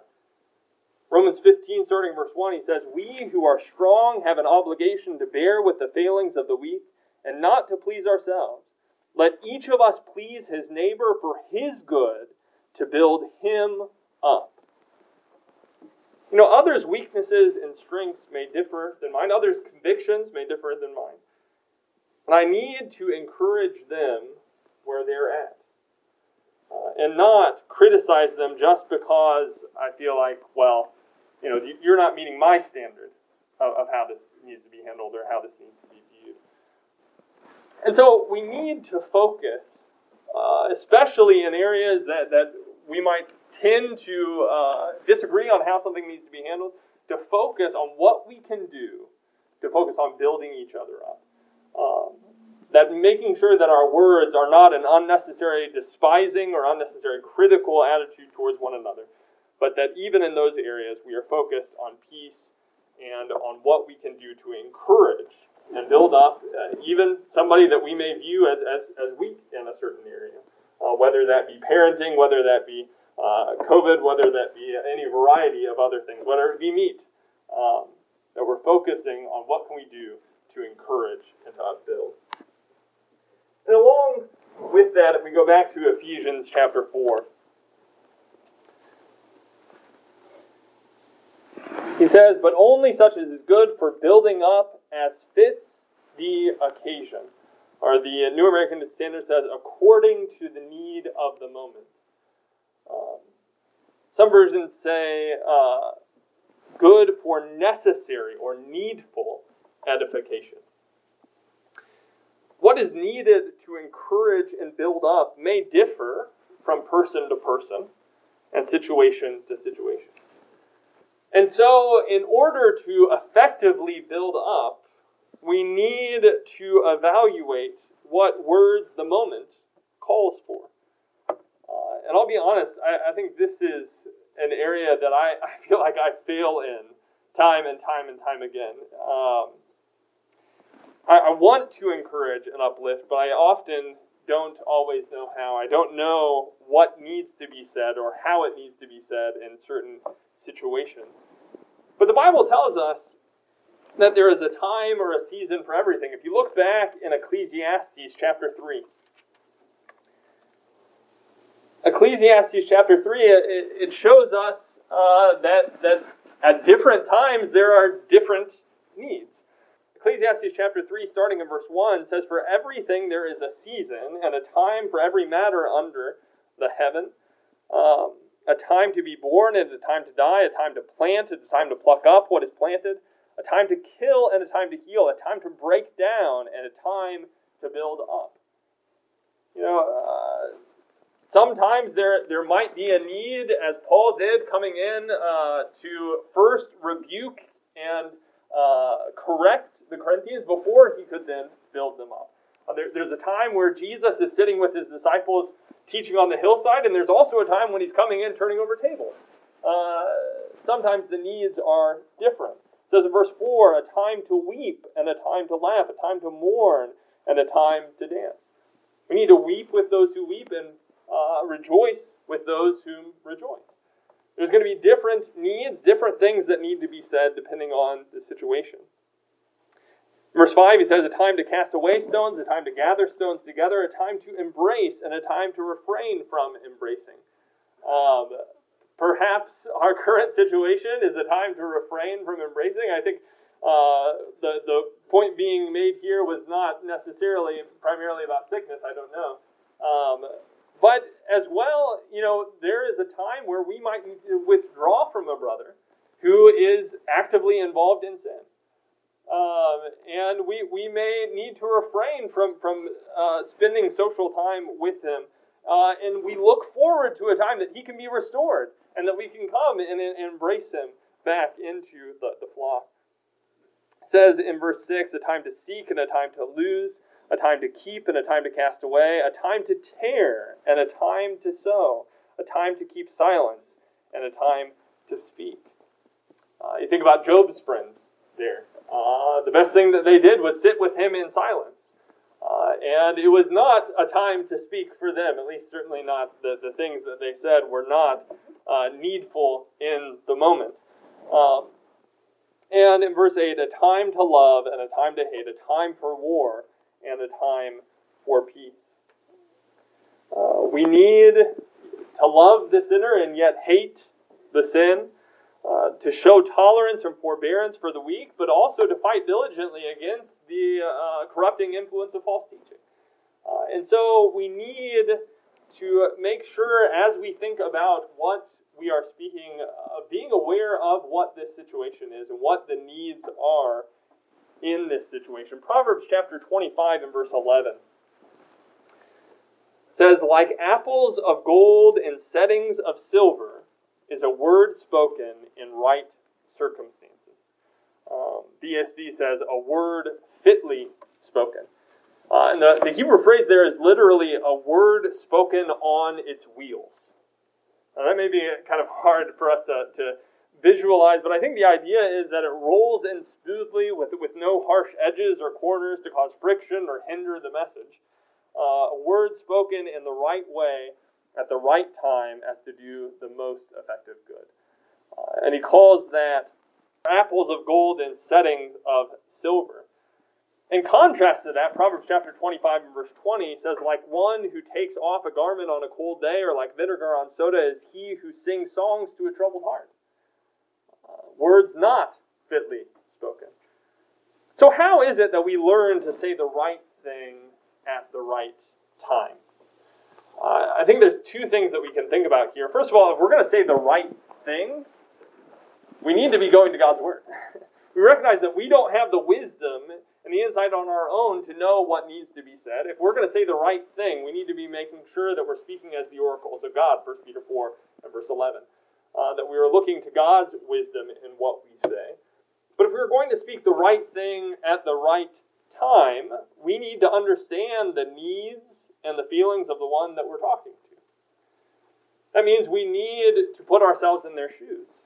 Romans 1.12 1.40
15, 1.40 1.84
starting 1.84 2.16
verse 2.16 2.32
1, 2.34 2.54
he 2.54 2.62
says, 2.62 2.82
We 2.94 3.30
who 3.32 3.46
are 3.46 3.62
strong 3.62 4.24
have 4.26 4.40
an 4.40 4.48
obligation 4.48 5.20
to 5.20 5.28
bear 5.28 5.62
with 5.62 5.78
the 5.78 5.92
failings 5.94 6.36
of 6.36 6.48
the 6.48 6.56
weak 6.56 6.82
and 7.24 7.40
not 7.40 7.70
to 7.70 7.78
please 7.78 8.06
ourselves. 8.08 8.64
Let 9.16 9.34
each 9.46 9.68
of 9.70 9.80
us 9.80 10.00
please 10.12 10.48
his 10.48 10.66
neighbor 10.72 11.16
for 11.22 11.36
his 11.52 11.82
good 11.82 12.28
to 12.76 12.86
build 12.86 13.26
him 13.42 13.88
up. 14.24 14.54
You 16.32 16.38
know, 16.38 16.52
others' 16.52 16.86
weaknesses 16.86 17.56
and 17.56 17.76
strengths 17.76 18.28
may 18.32 18.48
differ 18.52 18.98
than 19.02 19.12
mine, 19.12 19.30
others' 19.32 19.60
convictions 19.72 20.32
may 20.34 20.46
differ 20.46 20.74
than 20.80 20.94
mine. 20.94 21.16
And 22.26 22.36
I 22.36 22.44
need 22.44 22.92
to 22.92 23.10
encourage 23.10 23.88
them 23.88 24.36
where 24.84 25.06
they're 25.06 25.32
at. 25.32 25.57
And 26.98 27.16
not 27.16 27.62
criticize 27.70 28.36
them 28.36 28.56
just 28.60 28.90
because 28.90 29.64
I 29.80 29.96
feel 29.98 30.18
like, 30.18 30.40
well, 30.56 30.94
you 31.44 31.50
know, 31.50 31.60
you're 31.82 31.98
not 31.98 32.16
meeting 32.16 32.40
my 32.40 32.58
standard 32.58 33.12
of, 33.62 33.74
of 33.78 33.88
how 33.92 34.06
this 34.12 34.34
needs 34.44 34.64
to 34.64 34.70
be 34.70 34.80
handled 34.86 35.14
or 35.14 35.22
how 35.30 35.40
this 35.40 35.54
needs 35.60 35.78
to 35.82 35.88
be 35.88 36.02
viewed. 36.12 36.36
And 37.86 37.94
so 37.94 38.28
we 38.30 38.42
need 38.42 38.84
to 38.86 39.00
focus, 39.12 39.90
uh, 40.36 40.70
especially 40.72 41.44
in 41.46 41.54
areas 41.54 42.06
that, 42.08 42.32
that 42.32 42.54
we 42.90 43.00
might 43.00 43.32
tend 43.52 43.98
to 44.00 44.50
uh, 44.52 44.86
disagree 45.06 45.50
on 45.50 45.64
how 45.66 45.78
something 45.78 46.08
needs 46.08 46.26
to 46.26 46.32
be 46.32 46.42
handled, 46.48 46.72
to 47.10 47.18
focus 47.30 47.74
on 47.76 47.90
what 47.98 48.28
we 48.28 48.40
can 48.40 48.66
do 48.72 49.08
to 49.62 49.70
focus 49.70 49.98
on 49.98 50.18
building 50.18 50.54
each 50.54 50.76
other 50.76 51.02
up. 51.06 51.22
Um, 51.78 52.16
that 52.74 52.92
making 52.92 53.36
sure 53.36 53.58
that 53.58 53.70
our 53.70 53.94
words 53.94 54.36
are 54.36 54.50
not 54.50 54.74
an 54.74 54.84
unnecessary 54.88 55.70
despising 55.72 56.54
or 56.54 56.72
unnecessary 56.72 57.20
critical 57.24 57.84
attitude 57.84 58.34
towards 58.36 58.60
one 58.60 58.74
another, 58.76 59.04
but 59.60 59.76
that 59.76 59.96
even 59.96 60.24
in 60.24 60.36
those 60.36 60.58
areas 60.58 61.00
we 61.06 61.16
are 61.16 61.24
focused 61.30 61.74
on 61.80 61.94
peace 62.10 62.52
and 63.00 63.32
on 63.32 63.60
what 63.64 63.88
we 63.88 63.96
can 63.96 64.18
do 64.18 64.36
to 64.36 64.54
encourage 64.54 65.48
and 65.76 65.90
build 65.90 66.14
up 66.14 66.42
uh, 66.44 66.76
even 66.86 67.18
somebody 67.28 67.68
that 67.68 67.80
we 67.80 67.94
may 67.94 68.16
view 68.20 68.50
as, 68.52 68.60
as, 68.62 68.92
as 69.00 69.18
weak 69.20 69.38
in 69.54 69.68
a 69.68 69.76
certain 69.76 70.04
area, 70.08 70.40
uh, 70.80 70.96
whether 70.96 71.26
that 71.26 71.48
be 71.48 71.60
parenting, 71.60 72.18
whether 72.18 72.44
that 72.44 72.66
be 72.66 72.88
uh, 73.18 73.58
COVID, 73.68 74.04
whether 74.04 74.32
that 74.32 74.56
be 74.56 74.76
any 74.92 75.10
variety 75.10 75.66
of 75.66 75.80
other 75.80 76.02
things, 76.06 76.22
whether 76.24 76.54
it 76.54 76.60
be 76.60 76.72
meat, 76.72 77.00
um, 77.52 77.88
that 78.36 78.46
we're 78.46 78.62
focusing 78.64 79.26
on 79.32 79.44
what 79.48 79.68
can 79.68 79.76
we 79.76 79.88
do 79.90 80.16
to 80.54 80.64
encourage 80.64 81.26
and 81.46 81.54
to 81.56 81.62
upbuild. 81.62 82.14
And 83.68 83.76
along 83.76 84.24
with 84.60 84.94
that, 84.94 85.16
if 85.16 85.24
we 85.24 85.32
go 85.32 85.46
back 85.46 85.74
to 85.74 85.80
Ephesians 85.98 86.48
chapter 86.52 86.88
4, 86.92 87.24
he 92.00 92.08
says, 92.08 92.38
But 92.42 92.54
only 92.58 92.94
such 92.94 93.18
as 93.18 93.28
is 93.28 93.42
good 93.48 93.70
for 93.78 93.96
building 94.02 94.42
up 94.42 94.82
as 94.94 95.26
fits 95.36 95.66
the 96.18 96.56
occasion. 96.62 97.28
Or 97.82 98.00
the 98.00 98.30
New 98.34 98.48
American 98.48 98.82
Standard 98.94 99.28
says, 99.28 99.44
according 99.54 100.28
to 100.40 100.50
the 100.50 100.62
need 100.62 101.04
of 101.20 101.40
the 101.40 101.48
moment. 101.48 101.86
Um, 102.90 103.20
some 104.12 104.32
versions 104.32 104.72
say 104.82 105.34
uh, 105.48 105.92
good 106.80 107.12
for 107.22 107.48
necessary 107.58 108.34
or 108.42 108.58
needful 108.58 109.42
edification. 109.88 110.58
What 112.60 112.80
is 112.80 112.94
needed 112.94 113.44
to 113.66 113.76
encourage 113.76 114.54
and 114.60 114.76
build 114.76 115.04
up 115.06 115.38
may 115.40 115.64
differ 115.64 116.30
from 116.64 116.88
person 116.88 117.30
to 117.30 117.36
person 117.36 117.88
and 118.54 118.68
situation 118.68 119.42
to 119.48 119.58
situation. 119.58 120.10
And 121.34 121.48
so, 121.48 122.04
in 122.10 122.24
order 122.24 122.76
to 122.86 123.12
effectively 123.12 124.04
build 124.10 124.36
up, 124.36 124.84
we 125.42 125.64
need 125.64 126.22
to 126.22 126.84
evaluate 126.86 127.80
what 128.04 128.44
words 128.46 128.94
the 128.96 129.04
moment 129.04 129.50
calls 130.00 130.42
for. 130.48 130.62
Uh, 131.30 132.08
and 132.08 132.18
I'll 132.18 132.28
be 132.28 132.40
honest, 132.42 132.76
I, 132.84 133.12
I, 133.12 133.14
think 133.14 133.38
this 133.38 133.62
is 133.62 134.08
an 134.38 134.52
area 134.52 134.96
that 135.00 135.14
I, 135.14 135.36
I 135.44 135.68
feel 135.68 135.80
like 135.80 135.96
I 135.96 136.12
fail 136.26 136.62
in 136.66 136.88
time 137.36 137.66
and 137.68 137.80
time 137.80 138.10
and 138.10 138.20
time 138.20 138.42
again. 138.42 138.76
Um, 139.08 139.52
I, 141.08 141.18
I 141.18 141.30
want 141.32 141.72
to 141.72 141.92
encourage 141.92 142.48
and 142.48 142.62
uplift, 142.62 143.06
but 143.10 143.16
I 143.16 143.28
often 143.28 143.96
don't 144.28 144.58
always 144.68 145.06
know 145.12 145.30
how. 145.38 145.56
I 145.56 145.68
don't 145.68 145.96
know 145.96 146.54
what 146.68 147.00
needs 147.02 147.34
to 147.40 147.48
be 147.48 147.64
said 147.64 147.98
or 147.98 148.14
how 148.24 148.44
it 148.46 148.54
needs 148.56 148.76
to 148.82 148.88
be 148.88 149.02
said 149.02 149.34
in 149.42 149.58
certain 149.58 150.00
situations. 150.36 151.08
But 151.98 152.08
the 152.08 152.14
Bible 152.14 152.46
tells 152.46 152.78
us 152.78 153.16
that 153.98 154.16
there 154.16 154.30
is 154.30 154.42
a 154.42 154.50
time 154.50 155.00
or 155.00 155.14
a 155.14 155.20
season 155.20 155.64
for 155.66 155.74
everything. 155.74 156.12
If 156.14 156.24
you 156.24 156.34
look 156.34 156.56
back 156.56 156.94
in 157.04 157.14
Ecclesiastes 157.14 158.16
chapter 158.20 158.54
3, 158.58 158.84
Ecclesiastes 161.86 162.68
chapter 162.68 163.02
3, 163.02 163.20
it, 163.22 163.44
it 163.82 163.94
shows 163.94 164.34
us 164.34 164.80
uh, 164.92 165.40
that, 165.42 165.82
that 165.82 166.06
at 166.44 166.66
different 166.66 167.08
times 167.08 167.52
there 167.52 167.72
are 167.72 168.02
different 168.10 168.62
needs. 168.98 169.38
Ecclesiastes 169.98 170.54
chapter 170.56 170.82
3, 170.88 171.08
starting 171.08 171.42
in 171.42 171.48
verse 171.48 171.66
1, 171.70 172.06
says, 172.06 172.24
For 172.28 172.46
everything 172.48 173.10
there 173.10 173.30
is 173.30 173.42
a 173.42 173.50
season, 173.50 174.22
and 174.24 174.36
a 174.36 174.42
time 174.42 174.90
for 174.90 175.02
every 175.02 175.26
matter 175.26 175.68
under 175.68 176.16
the 176.60 176.70
heaven. 176.78 177.10
Um, 177.74 178.14
a 178.48 178.56
time 178.56 178.94
to 178.94 179.04
be 179.04 179.18
born, 179.20 179.56
and 179.56 179.72
a 179.72 179.78
time 179.78 180.06
to 180.06 180.12
die, 180.16 180.44
a 180.44 180.50
time 180.50 180.76
to 180.76 180.82
plant, 180.82 181.32
and 181.32 181.42
a 181.42 181.52
time 181.52 181.70
to 181.70 181.76
pluck 181.76 182.04
up 182.08 182.28
what 182.30 182.44
is 182.44 182.52
planted, 182.58 182.98
a 183.38 183.44
time 183.44 183.68
to 183.68 183.76
kill, 184.00 184.32
and 184.34 184.42
a 184.42 184.48
time 184.48 184.70
to 184.72 184.78
heal, 184.86 185.10
a 185.10 185.18
time 185.28 185.42
to 185.42 185.50
break 185.50 185.98
down, 185.98 186.46
and 186.56 186.66
a 186.66 186.74
time 186.82 187.28
to 187.62 187.70
build 187.70 188.00
up. 188.02 188.34
You 189.56 189.64
know, 189.64 189.80
uh, 189.82 190.58
Sometimes 191.30 191.94
there, 191.94 192.22
there 192.30 192.46
might 192.46 192.74
be 192.74 192.90
a 192.92 193.00
need, 193.00 193.52
as 193.52 193.76
Paul 193.86 194.16
did 194.18 194.50
coming 194.50 194.76
in, 194.78 195.10
uh, 195.12 195.64
to 195.82 196.20
first 196.34 196.70
rebuke 196.82 197.42
and 197.76 198.12
uh, 198.56 199.12
correct 199.16 199.82
the 199.90 199.98
Corinthians 199.98 200.46
before 200.46 200.96
he 200.98 201.04
could 201.04 201.28
then 201.28 201.46
build 201.74 201.98
them 201.98 202.12
up. 202.12 202.32
Uh, 202.68 202.74
there, 202.74 202.88
there's 202.94 203.12
a 203.12 203.24
time 203.24 203.56
where 203.56 203.74
Jesus 203.74 204.20
is 204.20 204.34
sitting 204.34 204.60
with 204.60 204.76
his 204.76 204.88
disciples 204.88 205.54
teaching 205.86 206.16
on 206.16 206.30
the 206.30 206.38
hillside, 206.38 206.86
and 206.86 206.94
there's 206.94 207.10
also 207.10 207.40
a 207.40 207.46
time 207.46 207.72
when 207.72 207.82
he's 207.82 207.94
coming 207.94 208.22
in 208.22 208.36
turning 208.36 208.60
over 208.60 208.76
tables. 208.76 209.16
Uh, 209.64 210.06
sometimes 210.66 211.10
the 211.10 211.18
needs 211.18 211.60
are 211.66 212.00
different. 212.20 212.56
It 212.88 212.92
says 212.92 213.06
in 213.06 213.12
verse 213.12 213.30
4 213.40 213.80
a 213.80 213.82
time 213.94 214.24
to 214.28 214.36
weep 214.48 214.86
and 214.96 215.10
a 215.10 215.14
time 215.16 215.48
to 215.48 215.56
laugh, 215.56 215.88
a 215.90 216.02
time 216.02 216.20
to 216.22 216.32
mourn 216.32 216.90
and 217.26 217.40
a 217.40 217.46
time 217.46 217.84
to 218.00 218.08
dance. 218.08 218.40
We 219.10 219.16
need 219.16 219.28
to 219.28 219.36
weep 219.36 219.70
with 219.74 219.90
those 219.90 220.14
who 220.14 220.26
weep 220.28 220.50
and 220.52 220.68
uh, 221.12 221.46
rejoice 221.46 222.16
with 222.28 222.46
those 222.46 222.82
who 222.84 223.14
rejoice. 223.24 223.77
There's 224.38 224.52
going 224.52 224.64
to 224.64 224.70
be 224.70 224.80
different 224.80 225.36
needs, 225.36 225.82
different 225.82 226.20
things 226.20 226.46
that 226.46 226.62
need 226.62 226.80
to 226.82 226.88
be 226.88 227.02
said 227.02 227.34
depending 227.36 227.70
on 227.70 228.06
the 228.14 228.22
situation. 228.22 228.80
Verse 230.38 230.54
5, 230.54 230.80
he 230.80 230.86
says, 230.86 231.02
A 231.04 231.10
time 231.10 231.36
to 231.38 231.44
cast 231.44 231.74
away 231.74 232.00
stones, 232.00 232.38
a 232.38 232.46
time 232.46 232.64
to 232.66 232.72
gather 232.72 233.10
stones 233.10 233.42
together, 233.42 233.82
a 233.82 233.90
time 233.90 234.22
to 234.22 234.38
embrace, 234.38 235.02
and 235.02 235.12
a 235.12 235.22
time 235.22 235.50
to 235.58 235.66
refrain 235.66 236.22
from 236.30 236.54
embracing. 236.62 237.18
Um, 237.82 238.30
perhaps 239.02 239.66
our 239.74 239.98
current 240.06 240.30
situation 240.34 241.02
is 241.02 241.18
a 241.18 241.26
time 241.26 241.58
to 241.58 241.66
refrain 241.66 242.22
from 242.22 242.38
embracing. 242.38 242.94
I 242.94 243.02
think 243.02 243.26
uh, 243.66 244.38
the, 244.46 244.62
the 244.70 244.80
point 245.10 245.36
being 245.36 245.74
made 245.74 245.98
here 246.06 246.22
was 246.22 246.46
not 246.46 246.86
necessarily 246.86 247.66
primarily 247.82 248.24
about 248.24 248.46
sickness, 248.46 248.86
I 248.86 248.94
don't 248.94 249.10
know. 249.10 249.42
Um, 249.82 250.20
but 250.82 251.04
as 251.34 251.44
well, 251.52 252.02
you 252.12 252.22
know, 252.22 252.48
there 252.62 252.90
is 252.92 253.00
a 253.00 253.06
time 253.06 253.46
where 253.46 253.64
we 253.64 253.80
might 253.80 254.06
need 254.06 254.20
to 254.28 254.44
withdraw 254.48 255.12
from 255.12 255.30
a 255.30 255.36
brother 255.36 255.76
who 256.22 256.48
is 256.48 256.96
actively 257.10 257.60
involved 257.60 258.04
in 258.04 258.18
sin. 258.18 258.42
Um, 259.32 259.92
and 260.08 260.48
we, 260.48 260.66
we 260.72 260.88
may 260.88 261.28
need 261.34 261.58
to 261.60 261.66
refrain 261.66 262.32
from, 262.32 262.56
from 262.62 262.88
uh, 263.18 263.44
spending 263.44 263.92
social 263.92 264.30
time 264.30 264.80
with 264.80 265.04
him. 265.04 265.28
Uh, 265.70 265.94
and 266.02 266.24
we 266.24 266.38
look 266.38 266.74
forward 266.74 267.18
to 267.18 267.26
a 267.26 267.36
time 267.36 267.60
that 267.60 267.70
he 267.74 267.84
can 267.84 267.98
be 267.98 268.08
restored 268.08 268.70
and 268.96 269.08
that 269.08 269.18
we 269.18 269.28
can 269.28 269.50
come 269.50 269.80
and, 269.80 270.00
and 270.00 270.18
embrace 270.18 270.72
him 270.72 270.90
back 271.26 271.60
into 271.60 272.16
the, 272.22 272.40
the 272.40 272.48
flock. 272.56 272.88
It 274.02 274.10
says 274.10 274.40
in 274.40 274.60
verse 274.60 274.86
6 274.88 275.14
a 275.14 275.20
time 275.20 275.44
to 275.44 275.52
seek 275.52 275.92
and 275.92 276.00
a 276.00 276.06
time 276.08 276.32
to 276.36 276.48
lose, 276.56 277.00
a 277.32 277.38
time 277.38 277.60
to 277.62 277.68
keep 277.68 278.08
and 278.08 278.18
a 278.18 278.24
time 278.24 278.44
to 278.44 278.50
cast 278.50 278.84
away, 278.84 279.22
a 279.26 279.32
time 279.32 279.66
to 279.66 279.76
tear 280.00 280.56
and 280.66 280.80
a 280.80 280.86
time 280.86 281.38
to 281.44 281.54
sow, 281.54 282.06
a 282.40 282.44
time 282.44 282.78
to 282.78 282.86
keep 282.86 283.12
silence 283.12 283.62
and 284.14 284.24
a 284.24 284.30
time 284.30 284.72
to 285.10 285.18
speak. 285.18 285.60
Uh, 286.62 286.78
you 286.80 286.88
think 286.88 287.02
about 287.02 287.26
Job's 287.26 287.60
friends 287.60 288.06
there. 288.38 288.64
Uh, 288.92 289.44
the 289.44 289.52
best 289.52 289.74
thing 289.74 289.92
that 289.92 290.06
they 290.06 290.20
did 290.20 290.40
was 290.40 290.62
sit 290.62 290.76
with 290.80 290.98
him 290.98 291.14
in 291.14 291.30
silence. 291.30 291.76
Uh, 292.42 292.74
and 292.80 293.18
it 293.18 293.28
was 293.28 293.48
not 293.50 293.90
a 294.00 294.06
time 294.06 294.48
to 294.48 294.58
speak 294.58 294.90
for 295.00 295.12
them, 295.12 295.40
at 295.40 295.46
least 295.46 295.70
certainly 295.70 296.04
not 296.04 296.32
the, 296.42 296.56
the 296.62 296.72
things 296.72 297.04
that 297.04 297.20
they 297.20 297.34
said 297.36 297.62
were 297.68 297.86
not 297.88 298.24
uh, 298.70 298.90
needful 298.96 299.66
in 299.82 300.18
the 300.28 300.36
moment. 300.36 300.74
Um, 301.34 301.68
and 302.72 303.04
in 303.04 303.14
verse 303.16 303.36
8, 303.38 303.58
a 303.60 303.68
time 303.68 304.12
to 304.14 304.24
love 304.24 304.66
and 304.66 304.82
a 304.82 304.88
time 304.94 305.16
to 305.16 305.24
hate, 305.32 305.48
a 305.48 305.58
time 305.68 305.96
for 306.00 306.16
war 306.16 306.66
and 307.10 307.22
a 307.22 307.28
time 307.28 307.82
for 308.26 308.46
peace. 308.46 308.74
Uh, 310.36 310.68
we 310.72 310.84
need 310.84 311.34
to 312.20 312.26
love 312.26 312.72
the 312.72 312.82
sinner 312.82 313.22
and 313.24 313.38
yet 313.38 313.58
hate 313.66 314.08
the 314.54 314.64
sin, 314.64 315.08
uh, 315.68 315.90
to 316.00 316.12
show 316.12 316.42
tolerance 316.42 317.04
and 317.04 317.16
forbearance 317.18 317.76
for 317.76 317.92
the 317.92 318.00
weak, 318.00 318.32
but 318.38 318.50
also 318.50 318.84
to 318.84 318.96
fight 319.02 319.28
diligently 319.28 319.82
against 319.96 320.48
the 320.48 320.80
uh, 320.80 321.26
corrupting 321.34 321.74
influence 321.74 322.14
of 322.14 322.24
false 322.24 322.46
teaching. 322.50 322.78
Uh, 323.46 323.76
and 323.76 323.86
so 323.86 324.32
we 324.36 324.48
need 324.48 325.06
to 325.78 326.10
make 326.20 326.46
sure 326.46 326.90
as 326.94 327.18
we 327.20 327.34
think 327.34 327.60
about 327.60 328.12
what 328.16 328.48
we 328.80 328.90
are 328.90 329.04
speaking, 329.04 329.60
of 329.98 330.10
being 330.10 330.30
aware 330.32 330.76
of 330.82 331.02
what 331.04 331.36
this 331.36 331.56
situation 331.56 332.10
is 332.14 332.30
and 332.30 332.40
what 332.40 332.68
the 332.68 332.76
needs 332.76 333.24
are 333.26 333.86
in 334.62 334.88
this 334.90 335.10
situation. 335.10 335.60
Proverbs 335.62 336.06
chapter 336.10 336.40
25 336.40 337.04
and 337.04 337.14
verse 337.14 337.30
11 337.34 337.74
says, 339.94 340.20
Like 340.28 340.50
apples 340.60 341.20
of 341.26 341.44
gold 341.44 341.98
in 341.98 342.20
settings 342.20 342.80
of 342.80 343.00
silver 343.00 343.64
is 344.10 344.24
a 344.24 344.30
word 344.30 344.78
spoken 344.78 345.34
in 345.58 345.72
right 345.74 346.10
circumstances. 346.50 347.14
Um, 348.10 348.42
says, 349.12 349.40
a 349.50 349.60
word 349.60 350.08
fitly 350.44 350.88
spoken. 351.20 351.62
Uh, 352.30 352.52
and 352.52 352.62
the, 352.62 352.80
the 352.84 352.92
Hebrew 352.92 353.22
phrase 353.22 353.48
there 353.48 353.66
is 353.66 353.78
literally 353.80 354.36
a 354.36 354.56
word 354.56 355.14
spoken 355.14 355.66
on 355.82 356.20
its 356.26 356.48
wheels. 356.56 357.14
Now, 357.96 358.04
that 358.06 358.18
may 358.18 358.28
be 358.28 358.48
kind 358.68 358.82
of 358.82 358.88
hard 358.90 359.28
for 359.38 359.50
us 359.50 359.62
to, 359.66 359.86
to 359.96 360.14
visualize, 360.62 361.20
but 361.22 361.32
I 361.32 361.40
think 361.40 361.56
the 361.56 361.66
idea 361.66 362.02
is 362.02 362.30
that 362.30 362.44
it 362.44 362.52
rolls 362.52 363.06
in 363.06 363.22
smoothly 363.22 363.92
with, 363.92 364.10
with 364.20 364.32
no 364.36 364.66
harsh 364.66 364.90
edges 364.98 365.40
or 365.42 365.52
corners 365.52 366.00
to 366.04 366.10
cause 366.10 366.32
friction 366.42 366.88
or 366.90 367.02
hinder 367.08 367.40
the 367.42 367.52
message. 367.52 368.02
Uh, 368.58 368.98
a 368.98 369.04
word 369.06 369.36
spoken 369.36 369.86
in 369.88 370.04
the 370.04 370.12
right 370.12 370.46
way 370.50 370.90
at 371.40 371.50
the 371.50 371.58
right 371.58 371.88
time 372.02 372.42
as 372.50 372.58
to 372.66 372.72
do 372.74 373.12
the 373.22 373.30
most 373.30 373.66
effective 373.78 374.16
good. 374.28 374.50
Uh, 375.18 375.46
and 375.46 375.54
he 375.54 375.62
calls 375.62 376.10
that 376.12 376.52
apples 377.10 377.50
of 377.50 377.66
gold 377.66 378.02
in 378.02 378.18
settings 378.18 378.76
of 378.86 379.08
silver. 379.28 379.86
In 380.70 380.84
contrast 380.84 381.44
to 381.44 381.54
that, 381.54 381.76
Proverbs 381.76 382.06
chapter 382.08 382.34
25 382.38 382.84
and 382.84 382.94
verse 382.94 383.14
20 383.24 383.58
says, 383.62 383.78
Like 383.86 384.02
one 384.10 384.50
who 384.52 384.60
takes 384.62 384.98
off 384.98 385.26
a 385.26 385.32
garment 385.32 385.70
on 385.70 385.84
a 385.84 385.88
cold 385.88 386.20
day, 386.20 386.42
or 386.44 386.54
like 386.54 386.76
vinegar 386.76 387.16
on 387.16 387.30
soda, 387.30 387.58
is 387.58 387.88
he 387.94 388.18
who 388.22 388.34
sings 388.34 388.74
songs 388.74 389.12
to 389.18 389.28
a 389.28 389.32
troubled 389.32 389.64
heart. 389.64 389.90
Words 391.38 391.76
not 391.76 392.14
fitly 392.50 392.84
spoken. 393.08 393.48
So, 394.56 394.72
how 394.72 395.02
is 395.02 395.20
it 395.20 395.32
that 395.32 395.42
we 395.42 395.58
learn 395.58 396.02
to 396.04 396.12
say 396.12 396.36
the 396.36 396.50
right 396.50 396.82
thing 397.04 397.38
at 397.88 398.12
the 398.12 398.20
right 398.20 398.60
time? 398.98 399.38
Uh, 400.44 400.74
I 400.80 400.84
think 400.86 401.00
there's 401.00 401.20
two 401.26 401.50
things 401.50 401.72
that 401.72 401.82
we 401.82 401.92
can 401.92 402.10
think 402.10 402.26
about 402.26 402.54
here. 402.54 402.70
First 402.70 402.90
of 402.90 402.96
all, 402.96 403.14
if 403.14 403.20
we're 403.20 403.30
going 403.30 403.44
to 403.44 403.50
say 403.50 403.64
the 403.64 403.76
right 403.76 404.10
thing, 404.46 404.86
we 406.04 406.14
need 406.14 406.32
to 406.32 406.40
be 406.40 406.50
going 406.50 406.72
to 406.72 406.78
God's 406.78 407.02
Word. 407.02 407.22
we 407.96 408.02
recognize 408.02 408.42
that 408.42 408.56
we 408.56 408.70
don't 408.70 408.94
have 408.94 409.10
the 409.10 409.20
wisdom 409.20 409.90
and 410.26 410.34
the 410.34 410.42
insight 410.42 410.74
on 410.74 410.90
our 410.90 411.10
own 411.10 411.46
to 411.48 411.58
know 411.58 411.82
what 411.82 412.08
needs 412.08 412.32
to 412.32 412.44
be 412.44 412.56
said. 412.58 412.86
If 412.86 413.00
we're 413.00 413.14
going 413.14 413.26
to 413.26 413.32
say 413.32 413.46
the 413.46 413.56
right 413.56 413.82
thing, 413.96 414.26
we 414.26 414.32
need 414.32 414.48
to 414.48 414.54
be 414.54 414.68
making 414.68 415.00
sure 415.14 415.34
that 415.36 415.46
we're 415.48 415.58
speaking 415.58 415.92
as 415.98 416.10
the 416.12 416.20
oracles 416.20 416.64
of 416.64 416.76
God, 416.76 417.00
1 417.06 417.16
Peter 417.26 417.42
4 417.48 417.72
and 418.04 418.14
verse 418.14 418.28
11. 418.30 418.62
Uh, 419.18 419.34
that 419.34 419.50
we 419.50 419.58
are 419.58 419.66
looking 419.72 420.00
to 420.04 420.12
God's 420.14 420.54
wisdom 420.70 421.08
in 421.26 421.32
what 421.40 421.62
we 421.66 421.76
say. 421.90 422.14
But 422.78 422.86
if 422.86 422.94
we're 422.94 423.10
going 423.10 423.32
to 423.32 423.38
speak 423.38 423.64
the 423.64 423.74
right 423.74 424.06
thing 424.14 424.54
at 424.64 424.86
the 424.86 424.94
right 424.94 425.34
time, 425.74 426.30
we 426.64 426.78
need 426.78 427.00
to 427.00 427.10
understand 427.10 427.96
the 427.96 428.06
needs 428.14 428.90
and 429.04 429.18
the 429.18 429.28
feelings 429.28 429.70
of 429.70 429.80
the 429.80 429.88
one 429.88 430.16
that 430.16 430.28
we're 430.28 430.40
talking 430.40 430.74
to. 430.74 430.96
That 432.36 432.46
means 432.46 432.70
we 432.70 432.86
need 432.86 433.58
to 433.58 433.64
put 433.64 433.82
ourselves 433.82 434.26
in 434.26 434.36
their 434.36 434.52
shoes. 434.52 435.02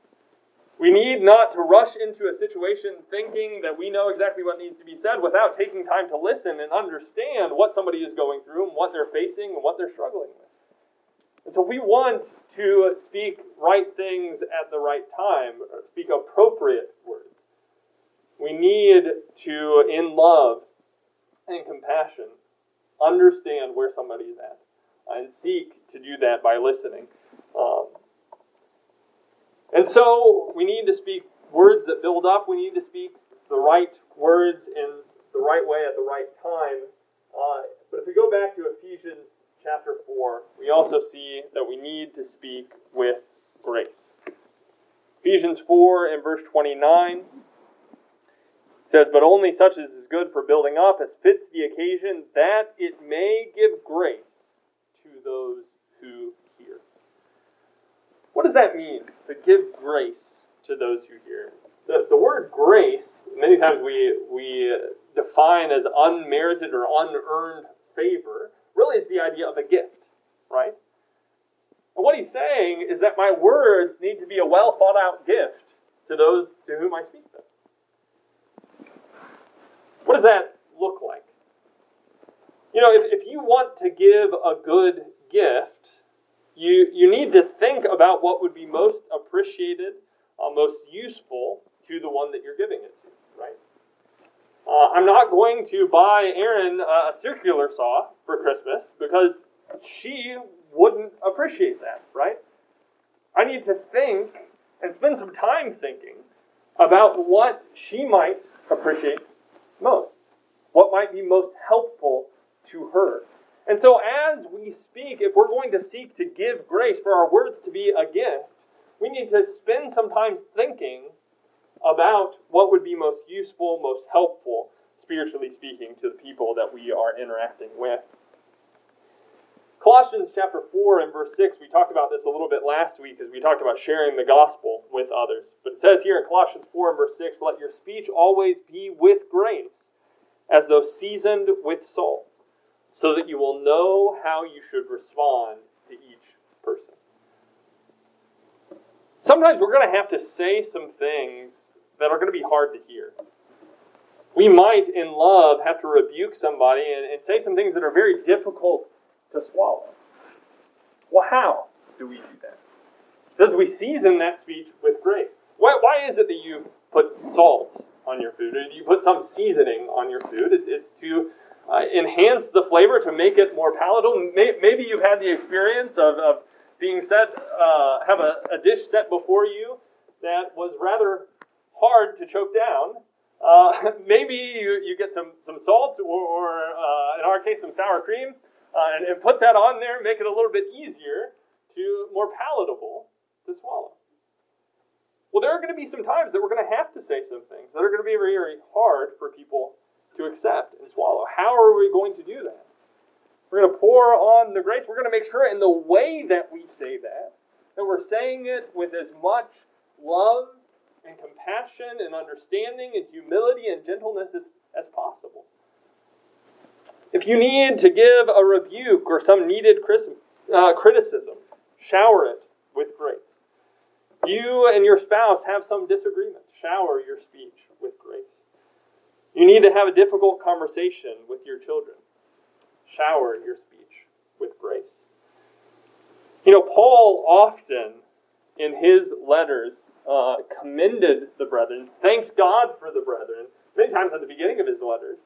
We 0.78 0.92
need 0.92 1.22
not 1.22 1.54
to 1.54 1.60
rush 1.60 1.96
into 1.96 2.28
a 2.28 2.34
situation 2.34 2.98
thinking 3.10 3.62
that 3.64 3.78
we 3.78 3.90
know 3.90 4.10
exactly 4.10 4.44
what 4.44 4.58
needs 4.58 4.76
to 4.78 4.84
be 4.84 4.98
said 4.98 5.24
without 5.24 5.56
taking 5.56 5.86
time 5.86 6.10
to 6.10 6.18
listen 6.18 6.60
and 6.60 6.72
understand 6.74 7.54
what 7.54 7.74
somebody 7.74 8.00
is 8.00 8.14
going 8.14 8.42
through 8.44 8.68
and 8.68 8.76
what 8.76 8.92
they're 8.92 9.14
facing 9.14 9.52
and 9.56 9.64
what 9.64 9.78
they're 9.78 9.94
struggling 9.94 10.32
with. 10.36 10.51
And 11.46 11.54
so 11.54 11.62
we 11.62 11.80
want 11.80 12.24
to 12.56 12.96
speak 13.02 13.40
right 13.60 13.86
things 13.96 14.42
at 14.42 14.70
the 14.72 14.80
right 14.80 15.04
time, 15.16 15.54
speak 15.92 16.08
appropriate 16.14 16.94
words. 17.06 17.26
We 18.40 18.54
need 18.54 19.04
to, 19.44 19.84
in 19.92 20.16
love 20.16 20.60
and 21.48 21.66
compassion, 21.66 22.28
understand 23.04 23.76
where 23.76 23.92
somebody 23.92 24.26
is 24.26 24.38
at 24.40 24.58
and 25.10 25.32
seek 25.32 25.74
to 25.92 26.00
do 26.00 26.18
that 26.22 26.44
by 26.44 26.58
listening. 26.58 27.08
Um, 27.58 27.88
and 29.74 29.88
so 29.88 30.52
we 30.56 30.66
need 30.66 30.86
to 30.86 30.94
speak 30.94 31.24
words 31.52 31.86
that 31.86 32.02
build 32.02 32.26
up. 32.26 32.48
We 32.48 32.58
need 32.58 32.76
to 32.76 32.82
speak 32.82 33.12
the 33.50 33.58
right 33.58 33.94
words 34.18 34.68
in 34.68 35.00
the 35.34 35.40
right 35.40 35.64
way 35.66 35.84
at 35.88 35.96
the 35.96 36.04
right 36.04 36.28
time. 36.42 36.88
Uh, 37.34 37.62
but 37.90 38.02
if 38.02 38.08
we 38.08 38.14
go 38.14 38.30
back 38.30 38.56
to 38.56 38.68
Ephesians 38.78 39.28
chapter 39.64 39.98
4, 40.08 40.42
we 40.60 40.70
also 40.70 41.00
see 41.00 41.42
that 41.54 41.64
we 41.64 41.76
need 41.76 42.16
to 42.16 42.26
speak 42.26 42.72
with 42.94 43.18
grace. 43.62 44.12
Ephesians 45.24 45.60
4 45.68 46.14
and 46.14 46.24
verse 46.24 46.42
29 46.52 47.22
says, 48.92 49.08
But 49.14 49.24
only 49.24 49.52
such 49.56 49.74
as 49.74 49.90
is 49.92 50.08
good 50.10 50.28
for 50.34 50.42
building 50.42 50.76
up 50.80 51.00
as 51.02 51.12
fits 51.22 51.44
the 51.54 51.62
occasion, 51.62 52.24
that 52.34 52.74
it 52.78 52.96
may 53.08 53.48
give 53.56 53.84
grace 53.86 54.18
to 55.04 55.10
those 55.24 55.64
who 56.02 56.34
hear. 56.58 56.80
what 58.34 58.44
does 58.44 58.54
that 58.54 58.76
mean, 58.76 59.02
to 59.28 59.36
give 59.46 59.62
grace 59.80 60.42
to 60.66 60.76
those 60.76 61.02
who 61.04 61.16
hear? 61.26 61.54
The, 61.88 62.08
the 62.10 62.18
word 62.18 62.52
grace, 62.52 63.26
many 63.38 63.58
times 63.58 63.82
we, 63.84 64.18
we 64.32 64.76
define 65.16 65.72
as 65.72 65.86
unmerited 65.96 66.74
or 66.74 66.86
unearned 67.00 67.68
favor, 67.96 68.52
really 68.82 68.98
is 68.98 69.08
the 69.08 69.22
idea 69.22 69.48
of 69.48 69.58
a 69.58 69.64
gift, 69.64 70.08
right? 70.50 70.74
And 71.96 72.04
what 72.04 72.16
he's 72.16 72.32
saying 72.32 72.88
is 72.90 73.00
that 73.02 73.14
my 73.16 73.32
words 73.32 73.98
need 74.02 74.20
to 74.20 74.26
be 74.26 74.40
a 74.40 74.46
well 74.46 74.76
thought 74.80 74.96
out 74.98 75.26
gift 75.26 75.78
to 76.08 76.16
those 76.16 76.52
to 76.66 76.78
whom 76.80 76.94
I 76.94 77.04
speak 77.04 77.32
them. 77.32 77.44
What 80.06 80.16
does 80.16 80.24
that 80.24 80.58
look 80.80 81.00
like? 81.08 81.24
You 82.74 82.82
know, 82.82 82.92
if, 82.92 83.22
if 83.22 83.28
you 83.28 83.40
want 83.40 83.78
to 83.78 83.90
give 83.90 84.34
a 84.34 84.56
good 84.66 85.06
gift, 85.32 86.02
you, 86.56 86.88
you 86.92 87.10
need 87.10 87.34
to 87.34 87.44
think 87.60 87.86
about 87.86 88.24
what 88.24 88.42
would 88.42 88.54
be 88.54 88.66
most 88.66 89.04
appreciated, 89.14 89.94
uh, 90.40 90.50
most 90.54 90.86
useful 90.92 91.62
to 91.88 92.00
the 92.00 92.10
one 92.10 92.32
that 92.32 92.42
you're 92.44 92.58
giving 92.58 92.80
it? 92.84 92.96
Uh, 94.72 94.88
I'm 94.96 95.06
not 95.06 95.30
going 95.30 95.66
to 95.66 95.90
buy 95.92 96.32
Erin 96.34 96.80
a 96.80 97.14
circular 97.14 97.70
saw 97.76 98.08
for 98.26 98.38
Christmas 98.38 98.94
because 98.98 99.44
she 99.84 100.38
wouldn't 100.74 101.12
appreciate 101.28 101.82
that, 101.82 102.02
right? 102.14 102.38
I 103.36 103.44
need 103.44 103.64
to 103.66 103.74
think 103.92 104.30
and 104.82 104.94
spend 104.94 105.18
some 105.18 105.34
time 105.34 105.74
thinking 105.74 106.16
about 106.80 107.28
what 107.28 107.66
she 107.74 108.06
might 108.06 108.44
appreciate 108.72 109.20
most, 109.82 110.14
what 110.72 110.90
might 110.92 111.12
be 111.12 111.22
most 111.22 111.52
helpful 111.68 112.28
to 112.66 112.90
her. 112.94 113.24
And 113.68 113.78
so, 113.78 114.00
as 114.00 114.46
we 114.54 114.72
speak, 114.72 115.18
if 115.20 115.36
we're 115.36 115.48
going 115.48 115.72
to 115.72 115.82
seek 115.82 116.16
to 116.16 116.26
give 116.26 116.68
grace 116.68 117.00
for 117.02 117.14
our 117.14 117.30
words 117.30 117.60
to 117.62 117.72
be 117.72 117.90
a 117.90 118.06
gift, 118.06 118.46
we 119.02 119.10
need 119.10 119.30
to 119.32 119.44
spend 119.44 119.92
some 119.92 120.10
time 120.10 120.38
thinking 120.56 121.10
about 121.86 122.36
what 122.50 122.72
would 122.72 122.84
be 122.84 122.96
most 122.96 123.24
useful, 123.28 123.80
most 123.82 124.06
helpful, 124.12 124.70
spiritually 125.02 125.50
speaking, 125.52 125.96
to 126.02 126.10
the 126.10 126.22
people 126.22 126.54
that 126.56 126.74
we 126.74 126.92
are 126.92 127.20
interacting 127.20 127.70
with. 127.78 128.02
Colossians 129.82 130.30
chapter 130.36 130.62
4 130.72 131.00
and 131.00 131.12
verse 131.12 131.32
6, 131.36 131.58
we 131.60 131.68
talked 131.68 131.92
about 131.92 132.12
this 132.12 132.26
a 132.26 132.30
little 132.30 132.48
bit 132.48 132.62
last 132.66 133.00
week 133.02 133.20
as 133.20 133.32
we 133.32 133.40
talked 133.40 133.62
about 133.62 133.80
sharing 133.80 134.16
the 134.16 134.24
gospel 134.24 134.84
with 134.92 135.10
others. 135.12 135.56
But 135.64 135.74
it 135.74 135.80
says 135.80 136.04
here 136.04 136.20
in 136.20 136.26
Colossians 136.28 136.68
4 136.72 136.90
and 136.90 136.98
verse 136.98 137.18
6, 137.18 137.40
let 137.42 137.60
your 137.60 137.72
speech 137.72 138.08
always 138.08 138.60
be 138.60 138.92
with 138.96 139.24
grace, 139.32 139.92
as 140.54 140.68
though 140.68 140.84
seasoned 140.84 141.50
with 141.64 141.84
salt, 141.84 142.28
so 142.94 143.16
that 143.16 143.28
you 143.28 143.40
will 143.40 143.64
know 143.64 144.20
how 144.24 144.44
you 144.44 144.62
should 144.62 144.84
respond 144.88 145.58
to 145.90 145.96
each 145.96 146.36
person. 146.64 146.91
Sometimes 149.22 149.60
we're 149.62 149.72
going 149.72 149.88
to 149.88 149.96
have 149.96 150.10
to 150.10 150.20
say 150.20 150.64
some 150.64 150.92
things 150.92 151.74
that 152.00 152.10
are 152.10 152.18
going 152.18 152.28
to 152.28 152.38
be 152.38 152.42
hard 152.42 152.74
to 152.74 152.80
hear. 152.88 153.14
We 154.36 154.50
might, 154.50 154.86
in 154.94 155.12
love, 155.12 155.60
have 155.64 155.80
to 155.82 155.88
rebuke 155.88 156.34
somebody 156.34 156.82
and, 156.82 157.06
and 157.12 157.24
say 157.24 157.38
some 157.38 157.56
things 157.56 157.76
that 157.76 157.84
are 157.84 157.92
very 157.92 158.24
difficult 158.24 158.90
to 159.32 159.42
swallow. 159.44 159.90
Well, 161.12 161.28
how 161.30 161.66
do 162.00 162.08
we 162.08 162.18
do 162.18 162.24
that? 162.42 162.58
Does 163.38 163.54
we 163.54 163.66
season 163.66 164.18
that 164.20 164.40
speech 164.40 164.68
with 164.82 164.96
grace? 165.04 165.30
Why, 165.58 165.78
why 165.80 166.08
is 166.08 166.18
it 166.18 166.28
that 166.28 166.42
you 166.44 166.70
put 166.92 167.18
salt 167.18 167.86
on 168.08 168.20
your 168.20 168.32
food? 168.32 168.56
Or 168.56 168.62
you 168.62 168.84
put 168.84 169.04
some 169.04 169.22
seasoning 169.22 169.88
on 169.90 170.10
your 170.10 170.22
food? 170.22 170.52
It's, 170.52 170.66
it's 170.68 170.92
to 170.94 171.30
uh, 171.72 171.82
enhance 171.96 172.50
the 172.50 172.64
flavor, 172.64 173.00
to 173.00 173.12
make 173.12 173.38
it 173.38 173.56
more 173.56 173.78
palatable. 173.78 174.32
Maybe 174.34 174.84
you've 174.88 175.04
had 175.04 175.20
the 175.20 175.32
experience 175.32 175.98
of, 175.98 176.16
of 176.16 176.38
being 176.82 177.00
set, 177.00 177.30
uh, 177.38 178.00
have 178.08 178.20
a, 178.20 178.42
a 178.52 178.58
dish 178.62 178.90
set 178.90 179.10
before 179.10 179.46
you 179.46 179.78
that 180.22 180.52
was 180.58 180.74
rather 180.82 181.28
hard 181.80 182.18
to 182.18 182.26
choke 182.26 182.54
down. 182.54 182.96
Uh, 183.40 183.92
maybe 184.08 184.36
you, 184.36 184.82
you 184.84 184.98
get 184.98 185.14
some, 185.14 185.32
some 185.40 185.60
salt 185.60 185.98
or, 186.04 186.22
or 186.26 186.50
uh, 186.74 187.20
in 187.20 187.26
our 187.26 187.40
case, 187.40 187.62
some 187.62 187.72
sour 187.74 188.02
cream 188.02 188.34
uh, 188.74 188.98
and, 188.98 189.06
and 189.08 189.22
put 189.22 189.40
that 189.40 189.56
on 189.56 189.80
there, 189.80 190.02
make 190.02 190.20
it 190.20 190.26
a 190.26 190.30
little 190.30 190.52
bit 190.52 190.66
easier 190.74 191.38
to 191.76 192.08
more 192.14 192.30
palatable 192.34 193.08
to 193.46 193.54
swallow. 193.54 193.94
Well, 195.32 195.40
there 195.40 195.52
are 195.52 195.62
going 195.62 195.72
to 195.72 195.80
be 195.80 195.88
some 195.88 196.04
times 196.04 196.34
that 196.34 196.42
we're 196.42 196.52
going 196.52 196.66
to 196.66 196.76
have 196.76 196.92
to 196.94 197.02
say 197.02 197.22
some 197.24 197.46
things 197.48 197.72
that 197.74 197.80
are 197.80 197.88
going 197.88 198.04
to 198.04 198.10
be 198.10 198.20
very, 198.20 198.36
very 198.36 198.58
hard 198.74 199.16
for 199.18 199.30
people 199.32 199.80
to 200.18 200.26
accept 200.26 200.76
and 200.76 200.90
swallow. 200.92 201.24
How 201.30 201.56
are 201.56 201.78
we 201.78 201.90
going 201.94 202.18
to 202.18 202.24
do 202.24 202.44
that? 202.44 202.68
We're 203.52 203.62
going 203.62 203.74
to 203.74 203.78
pour 203.78 204.16
on 204.16 204.54
the 204.54 204.62
grace. 204.62 204.84
We're 204.88 204.96
going 204.96 205.12
to 205.12 205.12
make 205.12 205.30
sure 205.30 205.52
in 205.52 205.60
the 205.60 205.70
way 205.70 206.26
that 206.30 206.50
we 206.52 206.64
say 206.68 206.98
that, 206.98 207.34
that 207.76 207.86
we're 207.86 208.02
saying 208.02 208.46
it 208.46 208.70
with 208.74 208.94
as 208.94 209.10
much 209.22 209.66
love 210.02 210.50
and 211.06 211.16
compassion 211.18 211.98
and 212.00 212.16
understanding 212.16 212.92
and 212.96 213.06
humility 213.12 213.68
and 213.68 213.86
gentleness 213.86 214.34
as, 214.36 214.50
as 214.78 214.86
possible. 214.96 215.44
If 217.14 217.28
you 217.28 217.38
need 217.38 217.80
to 217.80 217.90
give 217.90 218.30
a 218.30 218.44
rebuke 218.44 219.06
or 219.06 219.20
some 219.22 219.48
needed 219.48 219.78
uh, 220.54 220.74
criticism, 220.76 221.36
shower 221.78 222.26
it 222.26 222.42
with 222.74 222.98
grace. 222.98 223.18
You 224.26 224.72
and 224.74 224.86
your 224.86 224.98
spouse 224.98 225.44
have 225.46 225.66
some 225.66 225.88
disagreement, 225.88 226.44
shower 226.62 227.02
your 227.06 227.20
speech 227.20 227.68
with 227.82 227.94
grace. 228.00 228.44
You 229.34 229.46
need 229.46 229.64
to 229.64 229.72
have 229.72 229.88
a 229.88 229.94
difficult 229.94 230.42
conversation 230.42 231.16
with 231.28 231.40
your 231.46 231.58
children, 231.58 231.96
shower 232.96 233.36
your 233.36 233.56
speech 233.56 234.06
with 234.40 234.52
grace. 234.60 235.04
You 236.46 236.54
know, 236.54 236.62
Paul 236.62 237.26
often 237.28 237.94
in 238.58 238.76
his 238.76 239.14
letters 239.26 239.86
uh, 240.10 240.36
commended 240.60 241.30
the 241.38 241.46
brethren, 241.46 241.90
thanked 242.02 242.36
God 242.36 242.70
for 242.80 242.92
the 242.92 243.02
brethren, 243.02 243.48
many 243.78 243.92
times 243.92 244.12
at 244.14 244.22
the 244.22 244.28
beginning 244.28 244.60
of 244.60 244.68
his 244.68 244.82
letters 244.82 245.18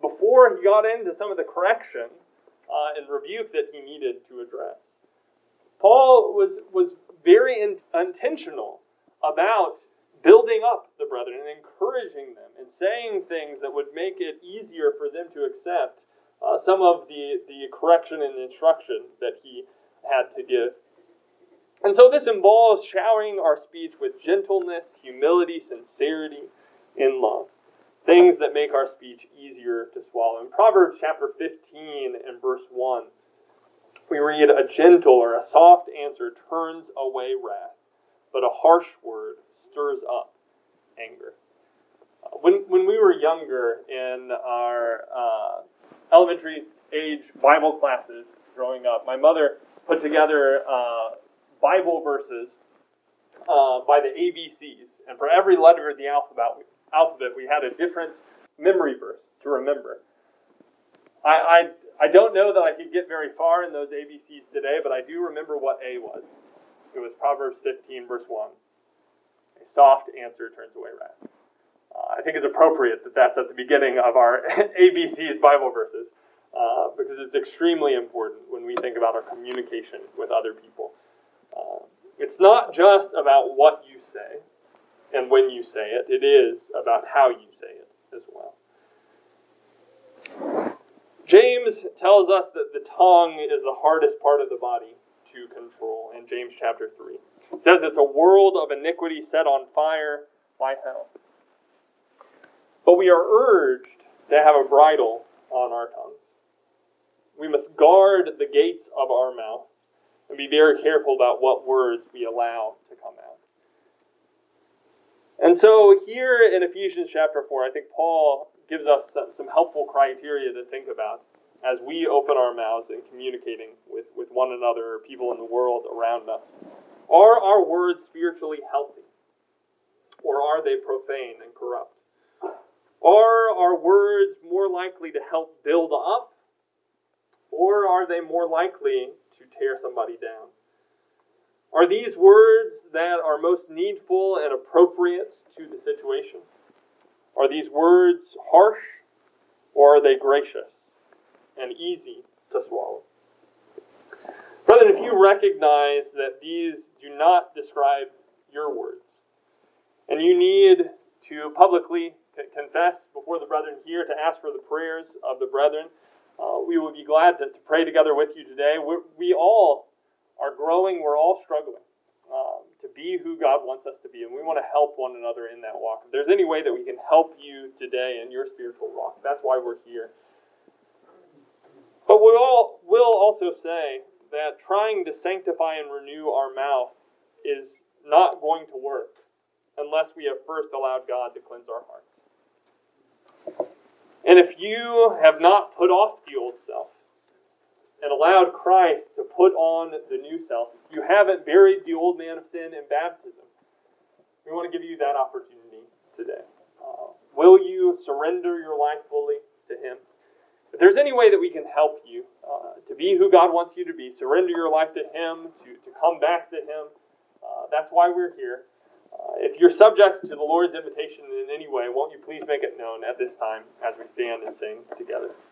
before 0.00 0.56
he 0.56 0.62
got 0.62 0.84
into 0.84 1.14
some 1.16 1.30
of 1.30 1.36
the 1.36 1.44
correction 1.44 2.08
uh, 2.68 2.98
and 2.98 3.08
rebuke 3.08 3.52
that 3.52 3.68
he 3.72 3.80
needed 3.80 4.16
to 4.28 4.40
address. 4.40 4.76
Paul 5.80 6.34
was, 6.34 6.60
was 6.72 6.92
very 7.24 7.60
in, 7.60 7.78
intentional 7.94 8.80
about 9.22 9.76
building 10.22 10.62
up 10.64 10.88
the 10.98 11.04
brethren 11.04 11.40
and 11.40 11.58
encouraging 11.60 12.34
them 12.34 12.50
and 12.58 12.68
saying 12.68 13.22
things 13.28 13.60
that 13.60 13.72
would 13.72 13.92
make 13.94 14.16
it 14.18 14.40
easier 14.42 14.92
for 14.96 15.08
them 15.08 15.28
to 15.34 15.44
accept 15.44 16.00
uh, 16.44 16.58
some 16.58 16.82
of 16.82 17.08
the, 17.08 17.40
the 17.48 17.66
correction 17.72 18.22
and 18.22 18.38
instruction 18.38 19.00
that 19.20 19.32
he 19.42 19.64
had 20.02 20.34
to 20.36 20.42
give. 20.42 20.74
And 21.82 21.94
so 21.94 22.10
this 22.10 22.26
involves 22.26 22.84
showering 22.84 23.40
our 23.42 23.58
speech 23.58 23.92
with 24.00 24.22
gentleness, 24.22 24.98
humility, 25.02 25.60
sincerity, 25.60 26.48
and 26.96 27.20
love 27.20 27.46
things 28.06 28.38
that 28.38 28.52
make 28.52 28.72
our 28.74 28.86
speech 28.86 29.26
easier 29.36 29.88
to 29.94 30.00
swallow. 30.10 30.40
In 30.40 30.50
Proverbs 30.50 30.98
chapter 31.00 31.30
15 31.38 32.14
and 32.26 32.40
verse 32.40 32.62
1, 32.70 33.04
we 34.10 34.18
read, 34.18 34.50
A 34.50 34.66
gentle 34.70 35.14
or 35.14 35.38
a 35.38 35.42
soft 35.42 35.88
answer 35.88 36.32
turns 36.50 36.90
away 36.96 37.32
wrath, 37.42 37.76
but 38.32 38.44
a 38.44 38.50
harsh 38.52 38.88
word 39.02 39.36
stirs 39.56 40.00
up 40.10 40.34
anger. 40.98 41.32
Uh, 42.24 42.36
when, 42.42 42.64
when 42.68 42.86
we 42.86 42.98
were 42.98 43.12
younger 43.12 43.78
in 43.88 44.30
our 44.46 45.04
uh, 45.14 45.62
elementary 46.14 46.62
age 46.92 47.22
Bible 47.42 47.72
classes 47.78 48.26
growing 48.54 48.84
up, 48.86 49.04
my 49.04 49.16
mother 49.16 49.58
put 49.86 50.00
together 50.00 50.62
uh, 50.70 51.16
Bible 51.60 52.02
verses 52.02 52.54
uh, 53.42 53.80
by 53.86 54.00
the 54.00 54.14
ABCs. 54.14 55.02
And 55.08 55.18
for 55.18 55.28
every 55.28 55.56
letter 55.56 55.90
of 55.90 55.98
the 55.98 56.06
alphabet, 56.06 56.64
alphabet, 56.94 57.28
we 57.36 57.44
had 57.50 57.64
a 57.64 57.74
different 57.76 58.14
memory 58.58 58.94
verse 58.98 59.30
to 59.42 59.50
remember. 59.50 59.98
I, 61.24 61.28
I, 62.00 62.06
I 62.06 62.12
don't 62.12 62.34
know 62.34 62.52
that 62.52 62.60
I 62.60 62.72
could 62.76 62.92
get 62.92 63.08
very 63.08 63.28
far 63.36 63.64
in 63.64 63.72
those 63.72 63.88
ABCs 63.88 64.52
today, 64.52 64.78
but 64.82 64.92
I 64.92 65.00
do 65.00 65.20
remember 65.24 65.58
what 65.58 65.78
A 65.84 65.98
was. 65.98 66.22
It 66.94 67.00
was 67.00 67.12
Proverbs 67.18 67.56
15, 67.64 68.06
verse 68.06 68.24
1. 68.28 68.50
A 69.62 69.66
soft 69.66 70.10
answer 70.14 70.50
turns 70.54 70.76
away 70.76 70.90
wrath. 71.00 71.30
Uh, 71.94 72.18
I 72.18 72.22
think 72.22 72.36
it's 72.36 72.46
appropriate 72.46 73.04
that 73.04 73.14
that's 73.14 73.38
at 73.38 73.48
the 73.48 73.54
beginning 73.54 73.98
of 73.98 74.16
our 74.16 74.42
ABC's 74.50 75.38
Bible 75.40 75.70
verses 75.72 76.08
uh, 76.56 76.88
because 76.96 77.18
it's 77.18 77.34
extremely 77.34 77.94
important 77.94 78.42
when 78.48 78.66
we 78.66 78.74
think 78.76 78.96
about 78.96 79.14
our 79.14 79.22
communication 79.22 80.00
with 80.18 80.30
other 80.30 80.54
people. 80.54 80.92
Uh, 81.56 81.84
it's 82.18 82.40
not 82.40 82.72
just 82.72 83.10
about 83.10 83.56
what 83.56 83.84
you 83.88 84.00
say, 84.02 84.40
and 85.12 85.30
when 85.30 85.50
you 85.50 85.62
say 85.62 85.90
it, 85.90 86.06
it 86.08 86.24
is 86.24 86.70
about 86.80 87.04
how 87.12 87.30
you 87.30 87.46
say 87.52 87.68
it 87.68 87.88
as 88.14 88.22
well. 88.32 88.54
James 91.26 91.84
tells 91.96 92.28
us 92.28 92.48
that 92.54 92.70
the 92.72 92.80
tongue 92.80 93.38
is 93.40 93.62
the 93.62 93.74
hardest 93.80 94.20
part 94.20 94.40
of 94.40 94.48
the 94.50 94.58
body 94.60 94.94
to 95.32 95.48
control 95.54 96.12
in 96.16 96.26
James 96.28 96.54
chapter 96.58 96.90
3. 96.96 97.14
It 97.54 97.62
says 97.62 97.82
it's 97.82 97.96
a 97.96 98.04
world 98.04 98.56
of 98.62 98.76
iniquity 98.76 99.22
set 99.22 99.46
on 99.46 99.66
fire 99.74 100.24
by 100.58 100.74
hell. 100.84 101.08
But 102.84 102.98
we 102.98 103.08
are 103.08 103.22
urged 103.22 104.02
to 104.30 104.36
have 104.36 104.54
a 104.54 104.68
bridle 104.68 105.24
on 105.50 105.72
our 105.72 105.88
tongues. 105.88 106.20
We 107.38 107.48
must 107.48 107.76
guard 107.76 108.30
the 108.38 108.46
gates 108.46 108.88
of 108.96 109.10
our 109.10 109.34
mouth 109.34 109.66
and 110.28 110.38
be 110.38 110.48
very 110.48 110.80
careful 110.82 111.16
about 111.16 111.42
what 111.42 111.66
words 111.66 112.04
we 112.12 112.24
allow 112.24 112.76
to 112.88 112.96
come 112.96 113.14
out. 113.18 113.38
And 115.42 115.56
so 115.56 116.00
here 116.06 116.50
in 116.54 116.62
Ephesians 116.62 117.10
chapter 117.12 117.44
4, 117.48 117.64
I 117.64 117.70
think 117.70 117.86
Paul 117.94 118.52
gives 118.68 118.86
us 118.86 119.16
some 119.32 119.48
helpful 119.48 119.84
criteria 119.84 120.52
to 120.52 120.64
think 120.70 120.86
about 120.92 121.22
as 121.64 121.78
we 121.84 122.06
open 122.06 122.36
our 122.36 122.54
mouths 122.54 122.90
in 122.90 123.00
communicating 123.10 123.70
with, 123.88 124.04
with 124.16 124.28
one 124.30 124.52
another 124.52 124.94
or 124.94 124.98
people 125.06 125.32
in 125.32 125.38
the 125.38 125.44
world 125.44 125.84
around 125.90 126.28
us. 126.28 126.52
Are 127.10 127.40
our 127.42 127.64
words 127.64 128.02
spiritually 128.02 128.58
healthy? 128.70 129.02
Or 130.22 130.40
are 130.40 130.62
they 130.62 130.76
profane 130.76 131.42
and 131.42 131.54
corrupt? 131.54 131.92
Are 133.04 133.54
our 133.54 133.78
words 133.78 134.36
more 134.48 134.68
likely 134.68 135.12
to 135.12 135.20
help 135.30 135.62
build 135.62 135.92
up? 135.92 136.32
Or 137.50 137.86
are 137.86 138.08
they 138.08 138.20
more 138.20 138.48
likely 138.48 139.10
to 139.38 139.58
tear 139.58 139.76
somebody 139.80 140.14
down? 140.14 140.48
Are 141.72 141.86
these 141.86 142.16
words 142.16 142.88
that 142.92 143.18
are 143.24 143.38
most 143.38 143.68
needful 143.68 144.38
and 144.42 144.54
appropriate 144.54 145.34
to 145.56 145.66
the 145.66 145.78
situation? 145.78 146.40
Are 147.36 147.48
these 147.48 147.68
words 147.68 148.36
harsh 148.50 148.78
or 149.74 149.96
are 149.96 150.02
they 150.02 150.16
gracious 150.16 150.92
and 151.60 151.72
easy 151.72 152.22
to 152.52 152.62
swallow? 152.62 153.02
Brethren, 154.66 154.94
if 154.94 155.00
you 155.00 155.20
recognize 155.20 156.12
that 156.12 156.40
these 156.40 156.90
do 157.02 157.14
not 157.14 157.54
describe 157.54 158.06
your 158.52 158.74
words, 158.74 159.12
and 160.08 160.22
you 160.22 160.38
need 160.38 160.84
to 161.28 161.52
publicly 161.56 162.14
confess 162.54 163.06
before 163.14 163.38
the 163.38 163.46
brethren 163.46 163.78
here 163.84 164.04
to 164.04 164.14
ask 164.14 164.40
for 164.40 164.50
the 164.50 164.62
prayers 164.66 165.16
of 165.22 165.38
the 165.38 165.46
brethren, 165.46 165.86
uh, 166.38 166.58
we 166.66 166.78
will 166.78 166.92
be 166.92 167.04
glad 167.04 167.38
to, 167.38 167.46
to, 167.46 167.60
pray 167.66 167.84
together 167.84 168.14
with 168.14 168.30
you 168.34 168.44
today. 168.44 168.76
We're, 168.82 169.06
we 169.16 169.32
all 169.32 169.88
are 170.42 170.54
growing, 170.54 171.02
we're 171.02 171.18
all 171.18 171.40
struggling 171.44 171.86
um, 172.26 172.66
to 172.82 172.88
be 172.94 173.18
who 173.22 173.38
God 173.38 173.62
wants 173.62 173.86
us 173.86 173.94
to 174.02 174.08
be, 174.08 174.26
and 174.26 174.34
we 174.34 174.42
want 174.42 174.58
to 174.58 174.66
help 174.66 174.94
one 174.96 175.14
another 175.14 175.46
in 175.46 175.62
that 175.62 175.78
walk. 175.78 176.02
If 176.06 176.10
there's 176.10 176.32
any 176.32 176.44
way 176.44 176.62
that 176.62 176.72
we 176.72 176.84
can 176.84 176.98
help 177.08 177.38
you 177.38 177.70
today 177.78 178.20
in 178.24 178.32
your 178.32 178.46
spiritual 178.46 178.90
walk, 178.90 179.22
that's 179.22 179.40
why 179.42 179.60
we're 179.62 179.78
here. 179.86 180.10
But 182.06 182.18
we 182.18 182.34
all 182.36 182.80
will 182.84 183.14
also 183.14 183.52
say 183.52 184.02
that 184.30 184.58
trying 184.58 185.04
to 185.06 185.14
sanctify 185.14 185.76
and 185.76 185.90
renew 185.92 186.28
our 186.28 186.52
mouth 186.52 186.90
is 187.44 187.84
not 188.04 188.40
going 188.40 188.66
to 188.66 188.76
work 188.76 189.14
unless 189.78 190.12
we 190.16 190.24
have 190.24 190.38
first 190.46 190.68
allowed 190.74 191.08
God 191.08 191.34
to 191.34 191.40
cleanse 191.40 191.68
our 191.68 191.82
hearts. 191.88 192.03
And 194.26 194.38
if 194.38 194.58
you 194.58 195.16
have 195.22 195.40
not 195.40 195.76
put 195.76 195.90
off 195.90 196.20
the 196.26 196.38
old 196.40 196.58
self 196.58 196.88
and 198.02 198.10
allowed 198.10 198.52
Christ 198.52 199.10
to 199.16 199.24
put 199.24 199.52
on 199.52 199.92
the 200.10 200.16
new 200.16 200.40
self, 200.40 200.68
if 200.88 200.96
you 200.96 201.02
haven't 201.06 201.44
buried 201.44 201.84
the 201.86 201.94
old 201.94 202.18
man 202.18 202.38
of 202.38 202.46
sin 202.46 202.72
in 202.72 202.88
baptism, 202.88 203.44
we 204.46 204.52
want 204.52 204.70
to 204.70 204.76
give 204.76 204.84
you 204.84 204.96
that 204.98 205.16
opportunity 205.16 205.84
today. 206.16 206.44
Uh, 206.80 207.12
will 207.36 207.58
you 207.58 207.96
surrender 207.96 208.58
your 208.60 208.78
life 208.78 209.04
fully 209.08 209.36
to 209.68 209.74
Him? 209.74 209.96
If 210.72 210.80
there's 210.80 210.96
any 210.96 211.12
way 211.12 211.30
that 211.30 211.38
we 211.38 211.50
can 211.50 211.64
help 211.72 212.02
you 212.06 212.24
uh, 212.42 212.80
to 212.88 212.94
be 212.94 213.16
who 213.16 213.30
God 213.30 213.52
wants 213.52 213.76
you 213.76 213.84
to 213.86 213.94
be, 213.94 214.10
surrender 214.10 214.50
your 214.50 214.70
life 214.70 214.92
to 214.94 215.00
Him, 215.00 215.52
to, 215.64 215.70
to 215.72 215.90
come 216.00 216.18
back 216.18 216.50
to 216.50 216.56
Him, 216.56 216.88
uh, 217.42 217.66
that's 217.70 217.90
why 217.90 218.08
we're 218.08 218.34
here. 218.36 218.64
Uh, 219.24 219.32
if 219.38 219.58
you're 219.58 219.70
subject 219.70 220.22
to 220.22 220.28
the 220.28 220.36
Lord's 220.36 220.74
invitation 220.74 221.24
in 221.24 221.48
any 221.52 221.66
way, 221.66 221.86
won't 221.88 222.12
you 222.12 222.18
please 222.24 222.42
make 222.46 222.62
it 222.62 222.76
known 222.78 223.04
at 223.04 223.18
this 223.18 223.34
time 223.34 223.62
as 223.86 223.94
we 223.98 224.06
stand 224.06 224.42
and 224.42 224.54
sing 224.54 224.82
together? 224.98 225.34